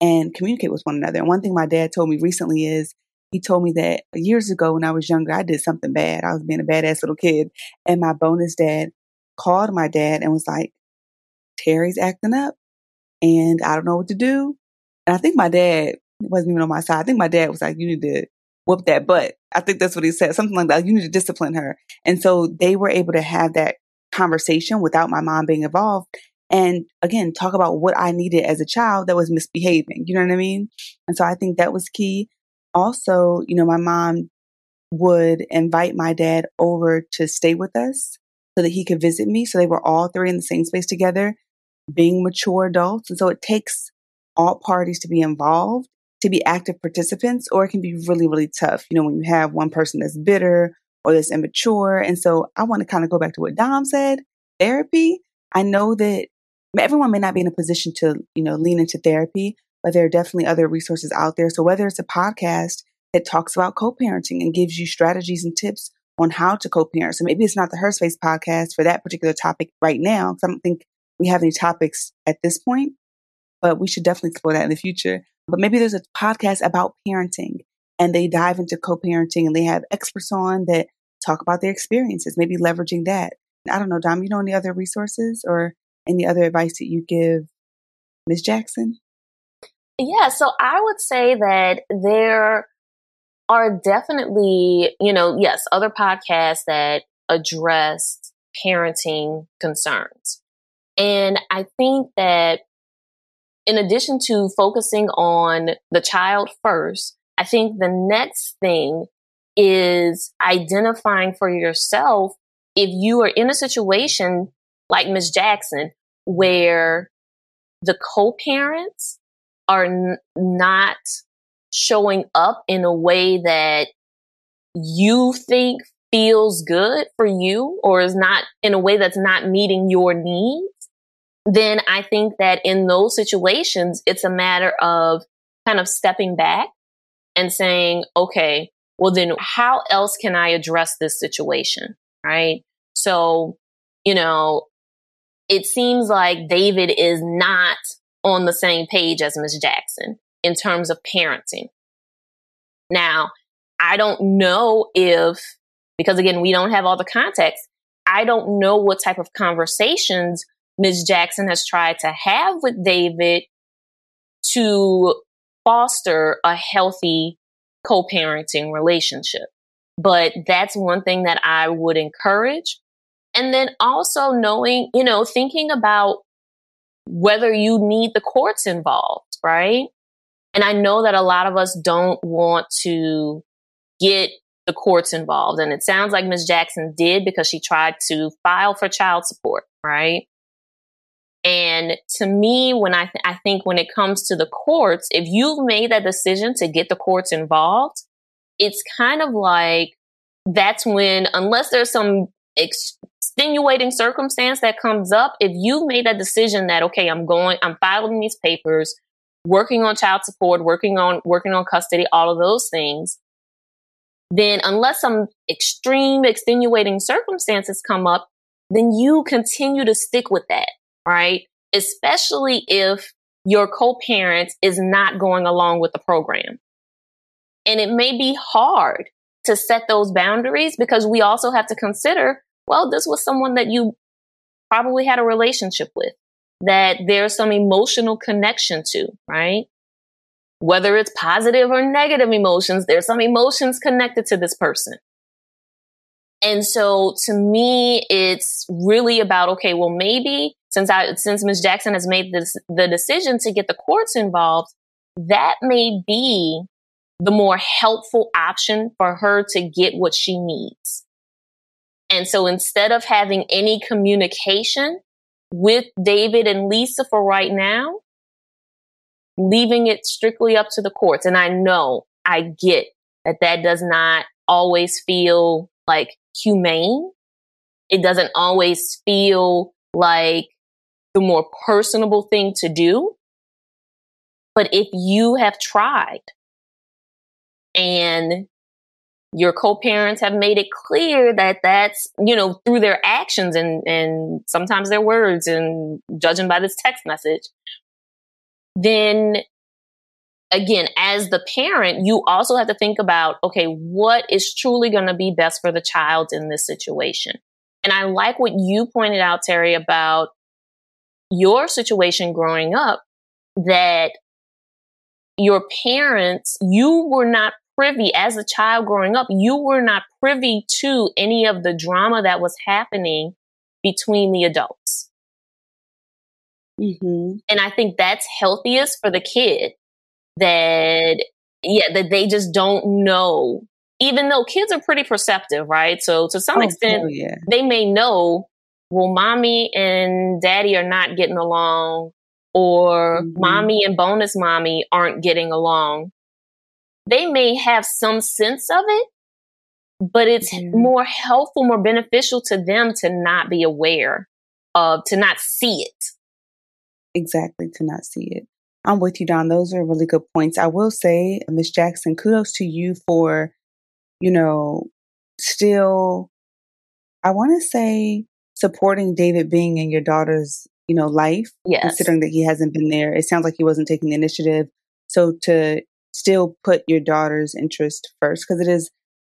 and 0.00 0.34
communicate 0.34 0.72
with 0.72 0.82
one 0.84 0.96
another. 0.96 1.20
And 1.20 1.28
one 1.28 1.40
thing 1.40 1.54
my 1.54 1.66
dad 1.66 1.92
told 1.94 2.08
me 2.08 2.18
recently 2.20 2.66
is 2.66 2.94
he 3.36 3.40
told 3.40 3.62
me 3.62 3.72
that 3.72 4.04
years 4.14 4.50
ago 4.50 4.72
when 4.72 4.84
I 4.84 4.92
was 4.92 5.10
younger, 5.10 5.30
I 5.30 5.42
did 5.42 5.60
something 5.60 5.92
bad. 5.92 6.24
I 6.24 6.32
was 6.32 6.42
being 6.42 6.60
a 6.60 6.64
badass 6.64 7.02
little 7.02 7.16
kid. 7.16 7.50
And 7.84 8.00
my 8.00 8.14
bonus 8.14 8.54
dad 8.54 8.92
called 9.36 9.74
my 9.74 9.88
dad 9.88 10.22
and 10.22 10.32
was 10.32 10.46
like, 10.48 10.72
Terri's 11.58 11.98
acting 11.98 12.32
up 12.32 12.54
and 13.20 13.60
I 13.62 13.74
don't 13.74 13.84
know 13.84 13.96
what 13.96 14.08
to 14.08 14.14
do. 14.14 14.56
And 15.06 15.14
I 15.14 15.18
think 15.18 15.36
my 15.36 15.50
dad 15.50 15.96
wasn't 16.22 16.52
even 16.52 16.62
on 16.62 16.70
my 16.70 16.80
side. 16.80 17.00
I 17.00 17.02
think 17.02 17.18
my 17.18 17.28
dad 17.28 17.50
was 17.50 17.60
like, 17.60 17.76
you 17.78 17.86
need 17.86 18.00
to 18.00 18.26
whoop 18.64 18.86
that 18.86 19.06
butt. 19.06 19.34
I 19.54 19.60
think 19.60 19.80
that's 19.80 19.94
what 19.94 20.04
he 20.04 20.12
said, 20.12 20.34
something 20.34 20.56
like 20.56 20.68
that. 20.68 20.86
You 20.86 20.94
need 20.94 21.02
to 21.02 21.08
discipline 21.10 21.54
her. 21.54 21.76
And 22.06 22.22
so 22.22 22.46
they 22.46 22.74
were 22.74 22.88
able 22.88 23.12
to 23.12 23.22
have 23.22 23.52
that 23.52 23.76
conversation 24.12 24.80
without 24.80 25.10
my 25.10 25.20
mom 25.20 25.44
being 25.44 25.62
involved 25.62 26.06
and 26.50 26.86
again 27.02 27.32
talk 27.32 27.54
about 27.54 27.80
what 27.80 27.98
I 27.98 28.12
needed 28.12 28.44
as 28.44 28.60
a 28.60 28.66
child 28.66 29.08
that 29.08 29.16
was 29.16 29.30
misbehaving. 29.30 30.04
You 30.06 30.14
know 30.14 30.22
what 30.22 30.32
I 30.32 30.36
mean? 30.36 30.68
And 31.06 31.16
so 31.16 31.24
I 31.24 31.34
think 31.34 31.58
that 31.58 31.72
was 31.72 31.88
key. 31.88 32.28
Also, 32.76 33.40
you 33.48 33.56
know, 33.56 33.64
my 33.64 33.78
mom 33.78 34.28
would 34.92 35.44
invite 35.50 35.96
my 35.96 36.12
dad 36.12 36.46
over 36.58 37.04
to 37.12 37.26
stay 37.26 37.54
with 37.54 37.74
us 37.74 38.18
so 38.56 38.62
that 38.62 38.70
he 38.70 38.84
could 38.84 39.00
visit 39.00 39.26
me. 39.26 39.44
So 39.46 39.58
they 39.58 39.66
were 39.66 39.84
all 39.84 40.08
three 40.08 40.30
in 40.30 40.36
the 40.36 40.42
same 40.42 40.64
space 40.64 40.86
together, 40.86 41.34
being 41.92 42.22
mature 42.22 42.66
adults. 42.66 43.10
And 43.10 43.18
so 43.18 43.28
it 43.28 43.42
takes 43.42 43.90
all 44.36 44.60
parties 44.64 44.98
to 45.00 45.08
be 45.08 45.20
involved, 45.20 45.88
to 46.20 46.28
be 46.28 46.44
active 46.44 46.80
participants, 46.82 47.48
or 47.50 47.64
it 47.64 47.70
can 47.70 47.80
be 47.80 47.96
really, 48.06 48.28
really 48.28 48.50
tough, 48.60 48.84
you 48.90 48.96
know, 48.96 49.04
when 49.04 49.16
you 49.16 49.30
have 49.30 49.52
one 49.52 49.70
person 49.70 50.00
that's 50.00 50.18
bitter 50.18 50.76
or 51.04 51.14
that's 51.14 51.32
immature. 51.32 51.98
And 51.98 52.18
so 52.18 52.46
I 52.56 52.64
want 52.64 52.80
to 52.80 52.86
kind 52.86 53.04
of 53.04 53.10
go 53.10 53.18
back 53.18 53.32
to 53.34 53.40
what 53.40 53.54
Dom 53.54 53.86
said 53.86 54.20
therapy. 54.60 55.20
I 55.52 55.62
know 55.62 55.94
that 55.94 56.28
everyone 56.78 57.10
may 57.10 57.18
not 57.18 57.34
be 57.34 57.40
in 57.40 57.46
a 57.46 57.52
position 57.52 57.92
to, 57.96 58.16
you 58.34 58.42
know, 58.42 58.56
lean 58.56 58.78
into 58.78 58.98
therapy, 58.98 59.56
but 59.86 59.92
there 59.92 60.04
are 60.04 60.08
definitely 60.08 60.46
other 60.46 60.66
resources 60.66 61.12
out 61.12 61.36
there. 61.36 61.48
So 61.48 61.62
whether 61.62 61.86
it's 61.86 62.00
a 62.00 62.04
podcast 62.04 62.82
that 63.12 63.24
talks 63.24 63.54
about 63.54 63.76
co-parenting 63.76 64.40
and 64.40 64.52
gives 64.52 64.76
you 64.76 64.84
strategies 64.84 65.44
and 65.44 65.56
tips 65.56 65.92
on 66.18 66.30
how 66.30 66.56
to 66.56 66.68
co-parent. 66.68 67.14
So 67.14 67.22
maybe 67.22 67.44
it's 67.44 67.54
not 67.54 67.70
the 67.70 67.76
Her 67.76 67.92
Space 67.92 68.18
podcast 68.18 68.74
for 68.74 68.82
that 68.82 69.04
particular 69.04 69.32
topic 69.32 69.70
right 69.80 70.00
now. 70.00 70.36
I 70.42 70.48
don't 70.48 70.58
think 70.58 70.82
we 71.20 71.28
have 71.28 71.40
any 71.40 71.52
topics 71.52 72.10
at 72.26 72.38
this 72.42 72.58
point, 72.58 72.94
but 73.62 73.78
we 73.78 73.86
should 73.86 74.02
definitely 74.02 74.30
explore 74.30 74.54
that 74.54 74.64
in 74.64 74.70
the 74.70 74.76
future. 74.76 75.24
But 75.46 75.60
maybe 75.60 75.78
there's 75.78 75.94
a 75.94 76.02
podcast 76.18 76.66
about 76.66 76.96
parenting 77.08 77.58
and 78.00 78.12
they 78.12 78.26
dive 78.26 78.58
into 78.58 78.76
co-parenting 78.76 79.46
and 79.46 79.54
they 79.54 79.66
have 79.66 79.84
experts 79.92 80.32
on 80.32 80.64
that 80.66 80.88
talk 81.24 81.42
about 81.42 81.60
their 81.60 81.70
experiences, 81.70 82.34
maybe 82.36 82.56
leveraging 82.56 83.04
that. 83.04 83.34
I 83.70 83.78
don't 83.78 83.88
know, 83.88 84.00
Dom, 84.00 84.24
you 84.24 84.30
know 84.30 84.40
any 84.40 84.52
other 84.52 84.72
resources 84.72 85.44
or 85.46 85.74
any 86.08 86.26
other 86.26 86.42
advice 86.42 86.80
that 86.80 86.86
you 86.86 87.04
give 87.06 87.42
Ms. 88.26 88.42
Jackson? 88.42 88.98
Yeah, 89.98 90.28
so 90.28 90.50
I 90.60 90.80
would 90.80 91.00
say 91.00 91.34
that 91.34 91.82
there 91.88 92.68
are 93.48 93.80
definitely, 93.82 94.94
you 95.00 95.12
know, 95.12 95.38
yes, 95.40 95.64
other 95.72 95.90
podcasts 95.90 96.64
that 96.66 97.04
address 97.28 98.20
parenting 98.64 99.46
concerns. 99.60 100.42
And 100.96 101.38
I 101.50 101.66
think 101.76 102.10
that 102.16 102.60
in 103.66 103.78
addition 103.78 104.18
to 104.26 104.48
focusing 104.56 105.08
on 105.10 105.70
the 105.90 106.00
child 106.00 106.50
first, 106.62 107.16
I 107.38 107.44
think 107.44 107.78
the 107.78 107.88
next 107.90 108.56
thing 108.60 109.06
is 109.56 110.32
identifying 110.44 111.34
for 111.34 111.50
yourself 111.50 112.32
if 112.74 112.90
you 112.92 113.22
are 113.22 113.28
in 113.28 113.50
a 113.50 113.54
situation 113.54 114.52
like 114.88 115.08
Ms. 115.08 115.30
Jackson 115.30 115.92
where 116.24 117.10
the 117.82 117.96
co-parents 118.14 119.18
are 119.68 119.84
n- 119.84 120.18
not 120.36 120.96
showing 121.72 122.24
up 122.34 122.62
in 122.68 122.84
a 122.84 122.94
way 122.94 123.38
that 123.42 123.88
you 124.74 125.32
think 125.32 125.82
feels 126.12 126.62
good 126.62 127.06
for 127.16 127.26
you 127.26 127.80
or 127.82 128.00
is 128.00 128.14
not 128.14 128.44
in 128.62 128.74
a 128.74 128.78
way 128.78 128.96
that's 128.96 129.18
not 129.18 129.48
meeting 129.48 129.90
your 129.90 130.14
needs, 130.14 130.88
then 131.44 131.80
I 131.88 132.02
think 132.02 132.34
that 132.38 132.60
in 132.64 132.86
those 132.86 133.14
situations, 133.14 134.02
it's 134.06 134.24
a 134.24 134.30
matter 134.30 134.72
of 134.80 135.22
kind 135.66 135.80
of 135.80 135.88
stepping 135.88 136.36
back 136.36 136.68
and 137.34 137.52
saying, 137.52 138.04
okay, 138.16 138.70
well, 138.98 139.12
then 139.12 139.32
how 139.38 139.82
else 139.90 140.16
can 140.16 140.34
I 140.34 140.48
address 140.48 140.96
this 140.98 141.18
situation? 141.20 141.96
Right. 142.24 142.62
So, 142.94 143.56
you 144.04 144.14
know, 144.14 144.62
it 145.48 145.66
seems 145.66 146.08
like 146.08 146.48
David 146.48 146.90
is 146.96 147.20
not 147.22 147.76
on 148.26 148.44
the 148.44 148.52
same 148.52 148.86
page 148.86 149.22
as 149.22 149.36
Ms. 149.36 149.58
Jackson 149.62 150.18
in 150.42 150.54
terms 150.54 150.90
of 150.90 150.98
parenting. 151.02 151.68
Now, 152.90 153.30
I 153.80 153.96
don't 153.96 154.38
know 154.38 154.90
if, 154.94 155.38
because 155.96 156.18
again, 156.18 156.40
we 156.40 156.52
don't 156.52 156.72
have 156.72 156.84
all 156.84 156.96
the 156.96 157.04
context, 157.04 157.66
I 158.04 158.24
don't 158.24 158.58
know 158.58 158.76
what 158.76 159.02
type 159.02 159.18
of 159.18 159.32
conversations 159.32 160.44
Ms. 160.78 161.04
Jackson 161.04 161.48
has 161.48 161.64
tried 161.64 161.98
to 162.00 162.08
have 162.08 162.56
with 162.62 162.84
David 162.84 163.44
to 164.52 165.14
foster 165.64 166.38
a 166.44 166.54
healthy 166.54 167.38
co 167.86 168.04
parenting 168.04 168.72
relationship. 168.72 169.48
But 169.98 170.32
that's 170.46 170.76
one 170.76 171.02
thing 171.02 171.22
that 171.22 171.40
I 171.44 171.68
would 171.68 171.96
encourage. 171.96 172.78
And 173.34 173.54
then 173.54 173.70
also 173.80 174.32
knowing, 174.32 174.90
you 174.94 175.04
know, 175.04 175.24
thinking 175.24 175.70
about 175.70 176.18
whether 177.06 177.52
you 177.52 177.78
need 177.80 178.12
the 178.14 178.20
courts 178.20 178.66
involved, 178.66 179.38
right? 179.42 179.86
And 180.54 180.64
I 180.64 180.72
know 180.72 181.02
that 181.02 181.14
a 181.14 181.22
lot 181.22 181.46
of 181.46 181.56
us 181.56 181.78
don't 181.82 182.18
want 182.22 182.66
to 182.82 183.42
get 184.00 184.30
the 184.66 184.72
courts 184.72 185.12
involved. 185.12 185.60
And 185.60 185.72
it 185.72 185.82
sounds 185.82 186.12
like 186.12 186.26
Ms. 186.26 186.46
Jackson 186.46 186.94
did 186.96 187.24
because 187.24 187.48
she 187.48 187.60
tried 187.60 187.96
to 188.08 188.30
file 188.42 188.74
for 188.74 188.88
child 188.88 189.24
support, 189.24 189.64
right? 189.84 190.24
And 191.44 191.96
to 192.16 192.26
me, 192.26 192.74
when 192.74 192.92
I, 192.92 193.04
th- 193.04 193.22
I 193.24 193.34
think 193.44 193.64
when 193.64 193.78
it 193.78 193.86
comes 193.94 194.26
to 194.26 194.36
the 194.36 194.46
courts, 194.46 195.06
if 195.12 195.26
you've 195.28 195.64
made 195.64 195.92
that 195.92 196.02
decision 196.02 196.54
to 196.54 196.66
get 196.66 196.88
the 196.88 196.96
courts 196.96 197.32
involved, 197.32 198.02
it's 198.58 198.82
kind 198.96 199.22
of 199.22 199.32
like 199.32 199.90
that's 200.46 200.84
when, 200.84 201.28
unless 201.32 201.70
there's 201.70 201.90
some 201.90 202.26
extenuating 203.36 203.90
circumstance 203.90 204.60
that 204.60 204.80
comes 204.80 205.12
up, 205.12 205.34
if 205.40 205.52
you've 205.54 205.86
made 205.86 206.06
that 206.06 206.18
decision 206.18 206.66
that, 206.68 206.82
okay, 206.84 207.08
I'm 207.08 207.26
going, 207.26 207.58
I'm 207.62 207.76
filing 207.80 208.20
these 208.20 208.36
papers, 208.36 208.94
working 209.46 209.82
on 209.82 209.96
child 209.96 210.22
support, 210.24 210.64
working 210.64 210.98
on, 210.98 211.20
working 211.24 211.52
on 211.52 211.64
custody, 211.64 212.06
all 212.12 212.30
of 212.30 212.38
those 212.38 212.68
things, 212.70 213.18
then 214.30 214.60
unless 214.64 215.00
some 215.00 215.28
extreme 215.50 216.24
extenuating 216.24 216.98
circumstances 216.98 217.82
come 217.86 218.06
up, 218.06 218.28
then 218.70 218.92
you 218.92 219.22
continue 219.24 219.84
to 219.84 219.94
stick 219.94 220.30
with 220.30 220.44
that 220.48 220.68
right? 221.06 221.42
Especially 221.72 222.64
if 222.66 223.12
your 223.46 223.68
co-parent 223.68 224.52
is 224.60 224.78
not 224.78 225.18
going 225.18 225.46
along 225.46 225.80
with 225.80 225.92
the 225.92 226.00
program. 226.00 226.58
And 227.64 227.80
it 227.80 227.90
may 227.90 228.18
be 228.18 228.36
hard 228.38 229.08
to 229.44 229.56
set 229.56 229.82
those 229.88 230.10
boundaries 230.10 230.76
because 230.76 231.06
we 231.06 231.20
also 231.20 231.52
have 231.52 231.66
to 231.68 231.76
consider, 231.76 232.42
well, 232.66 232.90
this 232.90 233.06
was 233.06 233.22
someone 233.22 233.54
that 233.54 233.68
you 233.68 233.96
probably 234.70 235.04
had 235.04 235.18
a 235.18 235.22
relationship 235.22 235.90
with, 235.94 236.12
that 236.60 236.98
there's 237.06 237.36
some 237.36 237.52
emotional 237.52 238.16
connection 238.16 238.82
to, 238.92 239.08
right? 239.28 239.66
Whether 240.58 240.96
it's 240.96 241.12
positive 241.16 241.70
or 241.70 241.84
negative 241.90 242.30
emotions, 242.30 242.86
there's 242.86 243.06
some 243.06 243.20
emotions 243.20 243.78
connected 243.78 244.26
to 244.26 244.36
this 244.36 244.54
person. 244.54 244.94
And 246.42 246.64
so 246.64 247.14
to 247.24 247.32
me, 247.32 248.04
it's 248.10 248.66
really 248.68 249.20
about, 249.20 249.48
okay, 249.50 249.74
well, 249.74 249.90
maybe 249.90 250.54
since 250.70 250.90
I, 250.90 251.14
since 251.14 251.44
Ms. 251.44 251.60
Jackson 251.60 251.94
has 251.94 252.06
made 252.06 252.32
this, 252.32 252.54
the 252.68 252.88
decision 252.88 253.38
to 253.38 253.52
get 253.52 253.68
the 253.68 253.74
courts 253.74 254.14
involved, 254.14 254.72
that 255.16 255.54
may 255.62 256.02
be 256.06 256.62
the 257.18 257.30
more 257.30 257.56
helpful 257.56 258.28
option 258.34 258.90
for 258.98 259.16
her 259.16 259.44
to 259.50 259.62
get 259.62 259.94
what 259.94 260.14
she 260.14 260.38
needs. 260.38 261.05
And 262.10 262.26
so 262.26 262.46
instead 262.46 262.92
of 262.92 263.04
having 263.04 263.44
any 263.50 263.80
communication 263.80 265.00
with 265.52 265.86
David 266.00 266.46
and 266.46 266.68
Lisa 266.68 267.04
for 267.04 267.24
right 267.24 267.52
now, 267.52 268.00
leaving 269.38 269.86
it 269.86 270.06
strictly 270.06 270.56
up 270.56 270.68
to 270.72 270.82
the 270.82 270.90
courts. 270.90 271.26
And 271.26 271.36
I 271.36 271.48
know, 271.48 272.06
I 272.24 272.42
get 272.42 272.86
that 273.24 273.38
that 273.40 273.62
does 273.62 273.82
not 273.82 274.24
always 274.48 275.02
feel 275.06 275.70
like 275.86 276.16
humane. 276.34 277.10
It 277.88 278.02
doesn't 278.02 278.30
always 278.34 279.00
feel 279.04 279.74
like 279.94 280.46
the 281.14 281.20
more 281.20 281.46
personable 281.66 282.22
thing 282.22 282.52
to 282.58 282.68
do. 282.68 283.16
But 284.54 284.70
if 284.72 284.88
you 284.92 285.34
have 285.34 285.58
tried 285.58 286.22
and 287.74 288.48
your 289.32 289.52
co-parents 289.52 290.20
have 290.20 290.34
made 290.34 290.58
it 290.58 290.68
clear 290.70 291.34
that 291.34 291.58
that's, 291.62 292.08
you 292.24 292.34
know, 292.34 292.60
through 292.64 292.80
their 292.80 293.00
actions 293.04 293.56
and, 293.56 293.82
and 293.86 294.40
sometimes 294.46 294.88
their 294.88 295.00
words 295.00 295.46
and 295.46 296.00
judging 296.18 296.48
by 296.48 296.60
this 296.60 296.76
text 296.78 297.02
message, 297.06 297.42
then 298.76 299.38
again, 300.50 300.88
as 300.96 301.30
the 301.30 301.44
parent, 301.54 302.06
you 302.06 302.22
also 302.26 302.56
have 302.56 302.68
to 302.68 302.74
think 302.74 302.98
about, 302.98 303.36
okay, 303.42 303.66
what 303.66 304.24
is 304.30 304.54
truly 304.54 304.90
going 304.90 305.06
to 305.06 305.14
be 305.14 305.34
best 305.36 305.60
for 305.60 305.72
the 305.72 305.80
child 305.80 306.28
in 306.32 306.48
this 306.48 306.66
situation? 306.66 307.32
And 307.84 307.92
I 307.92 308.04
like 308.04 308.38
what 308.38 308.52
you 308.56 308.86
pointed 308.86 309.20
out, 309.20 309.40
Terri, 309.48 309.76
about 309.76 310.28
your 311.30 311.68
situation 311.68 312.32
growing 312.32 312.74
up 312.74 313.02
that 313.56 314.12
your 315.38 315.64
parents, 315.84 316.56
you 316.60 317.08
were 317.10 317.26
not 317.26 317.52
privy 317.76 318.12
as 318.14 318.36
a 318.36 318.44
child 318.44 318.86
growing 318.86 319.16
up, 319.16 319.26
you 319.30 319.56
were 319.56 319.80
not 319.80 320.02
privy 320.20 320.64
to 320.80 321.10
any 321.16 321.46
of 321.46 321.62
the 321.62 321.74
drama 321.74 322.22
that 322.22 322.40
was 322.40 322.54
happening 322.66 323.34
between 323.82 324.32
the 324.32 324.44
adults. 324.44 325.10
Mm-hmm. 326.80 327.38
And 327.48 327.60
I 327.60 327.70
think 327.70 327.96
that's 327.96 328.26
healthiest 328.38 328.98
for 329.00 329.10
the 329.10 329.20
kid 329.20 329.72
that, 330.38 331.24
yeah, 331.62 331.92
that 331.94 332.10
they 332.10 332.26
just 332.26 332.52
don't 332.52 333.04
know. 333.04 333.62
Even 333.98 334.28
though 334.28 334.44
kids 334.44 334.72
are 334.72 334.80
pretty 334.80 335.04
perceptive, 335.04 335.68
right? 335.68 336.02
So 336.02 336.28
to 336.28 336.40
some 336.40 336.58
oh, 336.58 336.62
extent, 336.62 337.04
yeah. 337.08 337.36
they 337.48 337.62
may 337.62 337.90
know 337.90 338.48
well, 338.90 339.12
mommy 339.12 339.70
and 339.74 340.40
daddy 340.40 340.76
are 340.76 340.88
not 340.88 341.16
getting 341.16 341.36
along, 341.36 342.12
or 342.54 343.22
mm-hmm. 343.22 343.40
mommy 343.40 343.84
and 343.84 343.96
bonus 343.96 344.36
mommy 344.36 344.86
aren't 344.92 345.22
getting 345.22 345.50
along. 345.50 346.12
They 347.08 347.26
may 347.26 347.54
have 347.54 347.84
some 347.84 348.20
sense 348.20 348.68
of 348.70 348.84
it, 348.86 349.08
but 350.00 350.28
it's 350.28 350.52
mm-hmm. 350.52 350.76
more 350.76 351.04
helpful, 351.04 351.64
more 351.64 351.82
beneficial 351.82 352.40
to 352.42 352.62
them 352.62 352.92
to 352.96 353.10
not 353.10 353.48
be 353.48 353.62
aware 353.62 354.28
of, 354.74 355.04
to 355.06 355.16
not 355.16 355.38
see 355.38 355.82
it. 355.82 356.04
Exactly, 357.14 357.68
to 357.74 357.84
not 357.84 358.04
see 358.04 358.28
it. 358.30 358.46
I'm 358.84 359.00
with 359.00 359.20
you, 359.20 359.26
Dom. 359.26 359.48
Those 359.48 359.72
are 359.72 359.84
really 359.84 360.06
good 360.06 360.22
points. 360.34 360.58
I 360.58 360.66
will 360.66 360.90
say, 360.90 361.40
Miss 361.48 361.70
Jackson, 361.70 362.14
kudos 362.14 362.52
to 362.54 362.64
you 362.64 362.94
for, 363.06 363.52
you 364.20 364.30
know, 364.30 364.84
still, 365.40 366.30
I 367.24 367.30
want 367.30 367.60
to 367.60 367.66
say, 367.66 368.26
supporting 368.54 369.14
David 369.14 369.50
being 369.50 369.78
in 369.78 369.90
your 369.90 370.02
daughter's, 370.02 370.66
you 370.88 370.94
know, 370.94 371.06
life. 371.06 371.50
Yes. 371.66 371.82
Considering 371.82 372.20
that 372.20 372.28
he 372.28 372.44
hasn't 372.44 372.74
been 372.74 372.88
there, 372.88 373.14
it 373.14 373.24
sounds 373.24 373.44
like 373.44 373.54
he 373.58 373.64
wasn't 373.64 373.88
taking 373.88 374.10
the 374.10 374.14
initiative. 374.14 374.68
So 375.08 375.32
to 375.42 375.82
still 376.16 376.56
put 376.64 376.82
your 376.88 377.00
daughter's 377.00 377.54
interest 377.54 378.12
first, 378.20 378.46
because 378.46 378.66
it 378.66 378.70
is, 378.70 378.90